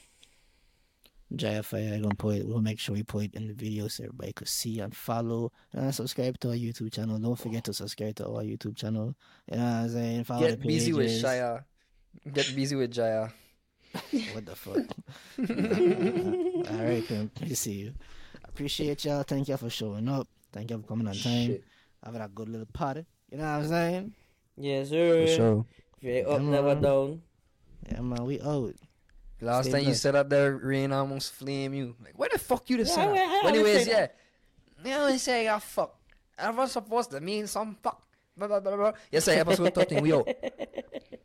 JaiyaFiyah, 1.36 1.94
I'm 1.94 2.02
gonna 2.02 2.14
put 2.14 2.36
it, 2.36 2.46
we'll 2.46 2.60
make 2.60 2.78
sure 2.78 2.94
we 2.94 3.02
put 3.02 3.24
it 3.24 3.34
in 3.34 3.48
the 3.48 3.54
video 3.54 3.88
so 3.88 4.04
everybody 4.04 4.32
could 4.32 4.48
see 4.48 4.80
and 4.80 4.94
follow 4.94 5.50
and 5.72 5.94
subscribe 5.94 6.38
to 6.40 6.50
our 6.50 6.54
YouTube 6.54 6.92
channel. 6.92 7.18
Don't 7.18 7.38
forget 7.38 7.64
to 7.64 7.74
subscribe 7.74 8.14
to 8.16 8.26
our 8.26 8.42
YouTube 8.42 8.76
channel. 8.76 9.16
You 9.50 9.56
know 9.56 9.64
what 9.64 9.70
I'm 9.70 9.88
saying? 9.88 10.24
Follow 10.24 10.46
Get 10.46 10.60
the 10.60 10.68
busy 10.68 10.92
with 10.92 11.10
Jaiya. 11.10 11.64
Get 12.32 12.54
busy 12.54 12.76
with 12.76 12.92
Jaiya. 12.92 13.32
What 14.32 14.46
the 14.46 14.56
fuck? 14.56 14.76
All 16.78 16.86
right, 16.86 17.06
pimp. 17.06 17.40
We 17.40 17.54
see 17.54 17.72
you. 17.72 17.94
Appreciate 18.54 19.04
y'all. 19.04 19.24
Thank 19.24 19.48
y'all 19.48 19.56
for 19.56 19.68
showing 19.68 20.08
up. 20.08 20.28
Thank 20.52 20.70
y'all 20.70 20.80
for 20.80 20.86
coming 20.86 21.08
on 21.08 21.14
time. 21.14 21.46
Shit. 21.46 21.64
Having 22.04 22.20
a 22.20 22.28
good 22.28 22.48
little 22.48 22.66
party. 22.72 23.04
You 23.30 23.38
know 23.38 23.44
what 23.44 23.50
I'm 23.50 23.68
saying? 23.68 24.14
Yes, 24.56 24.90
sir. 24.90 25.26
For 25.26 25.32
sure. 25.32 25.66
If 25.98 26.04
you 26.04 26.10
ain't 26.12 26.26
up, 26.28 26.36
Come 26.36 26.50
never 26.52 26.68
on. 26.70 26.80
down. 26.80 27.22
Yeah, 27.90 28.00
man. 28.00 28.24
We 28.24 28.40
out. 28.40 28.74
Last 29.40 29.64
Stay 29.64 29.72
time 29.72 29.80
you 29.80 29.86
blessed. 29.86 30.02
said 30.02 30.14
that 30.14 30.30
there, 30.30 30.56
rain 30.56 30.92
almost 30.92 31.32
flame 31.32 31.74
you. 31.74 31.96
Like, 32.02 32.16
where 32.16 32.28
the 32.32 32.38
fuck 32.38 32.70
you 32.70 32.76
the 32.76 32.84
Yeah, 32.84 33.40
But 33.42 33.54
anyways, 33.54 33.84
say 33.86 33.90
yeah. 33.90 33.96
that. 34.06 34.16
You 34.84 34.92
always 34.94 35.22
say 35.22 35.48
I 35.48 35.58
fuck. 35.58 35.96
I 36.38 36.50
was 36.50 36.70
supposed 36.72 37.10
to 37.10 37.20
mean 37.20 37.48
some 37.48 37.76
fuck. 37.82 38.02
Blah, 38.36 38.46
blah, 38.46 38.60
blah, 38.60 38.76
blah. 38.76 38.92
Yes, 39.10 39.26
I 39.26 39.34
episode 39.34 39.74
13. 39.74 40.00
We 40.02 40.12
out. 40.12 40.28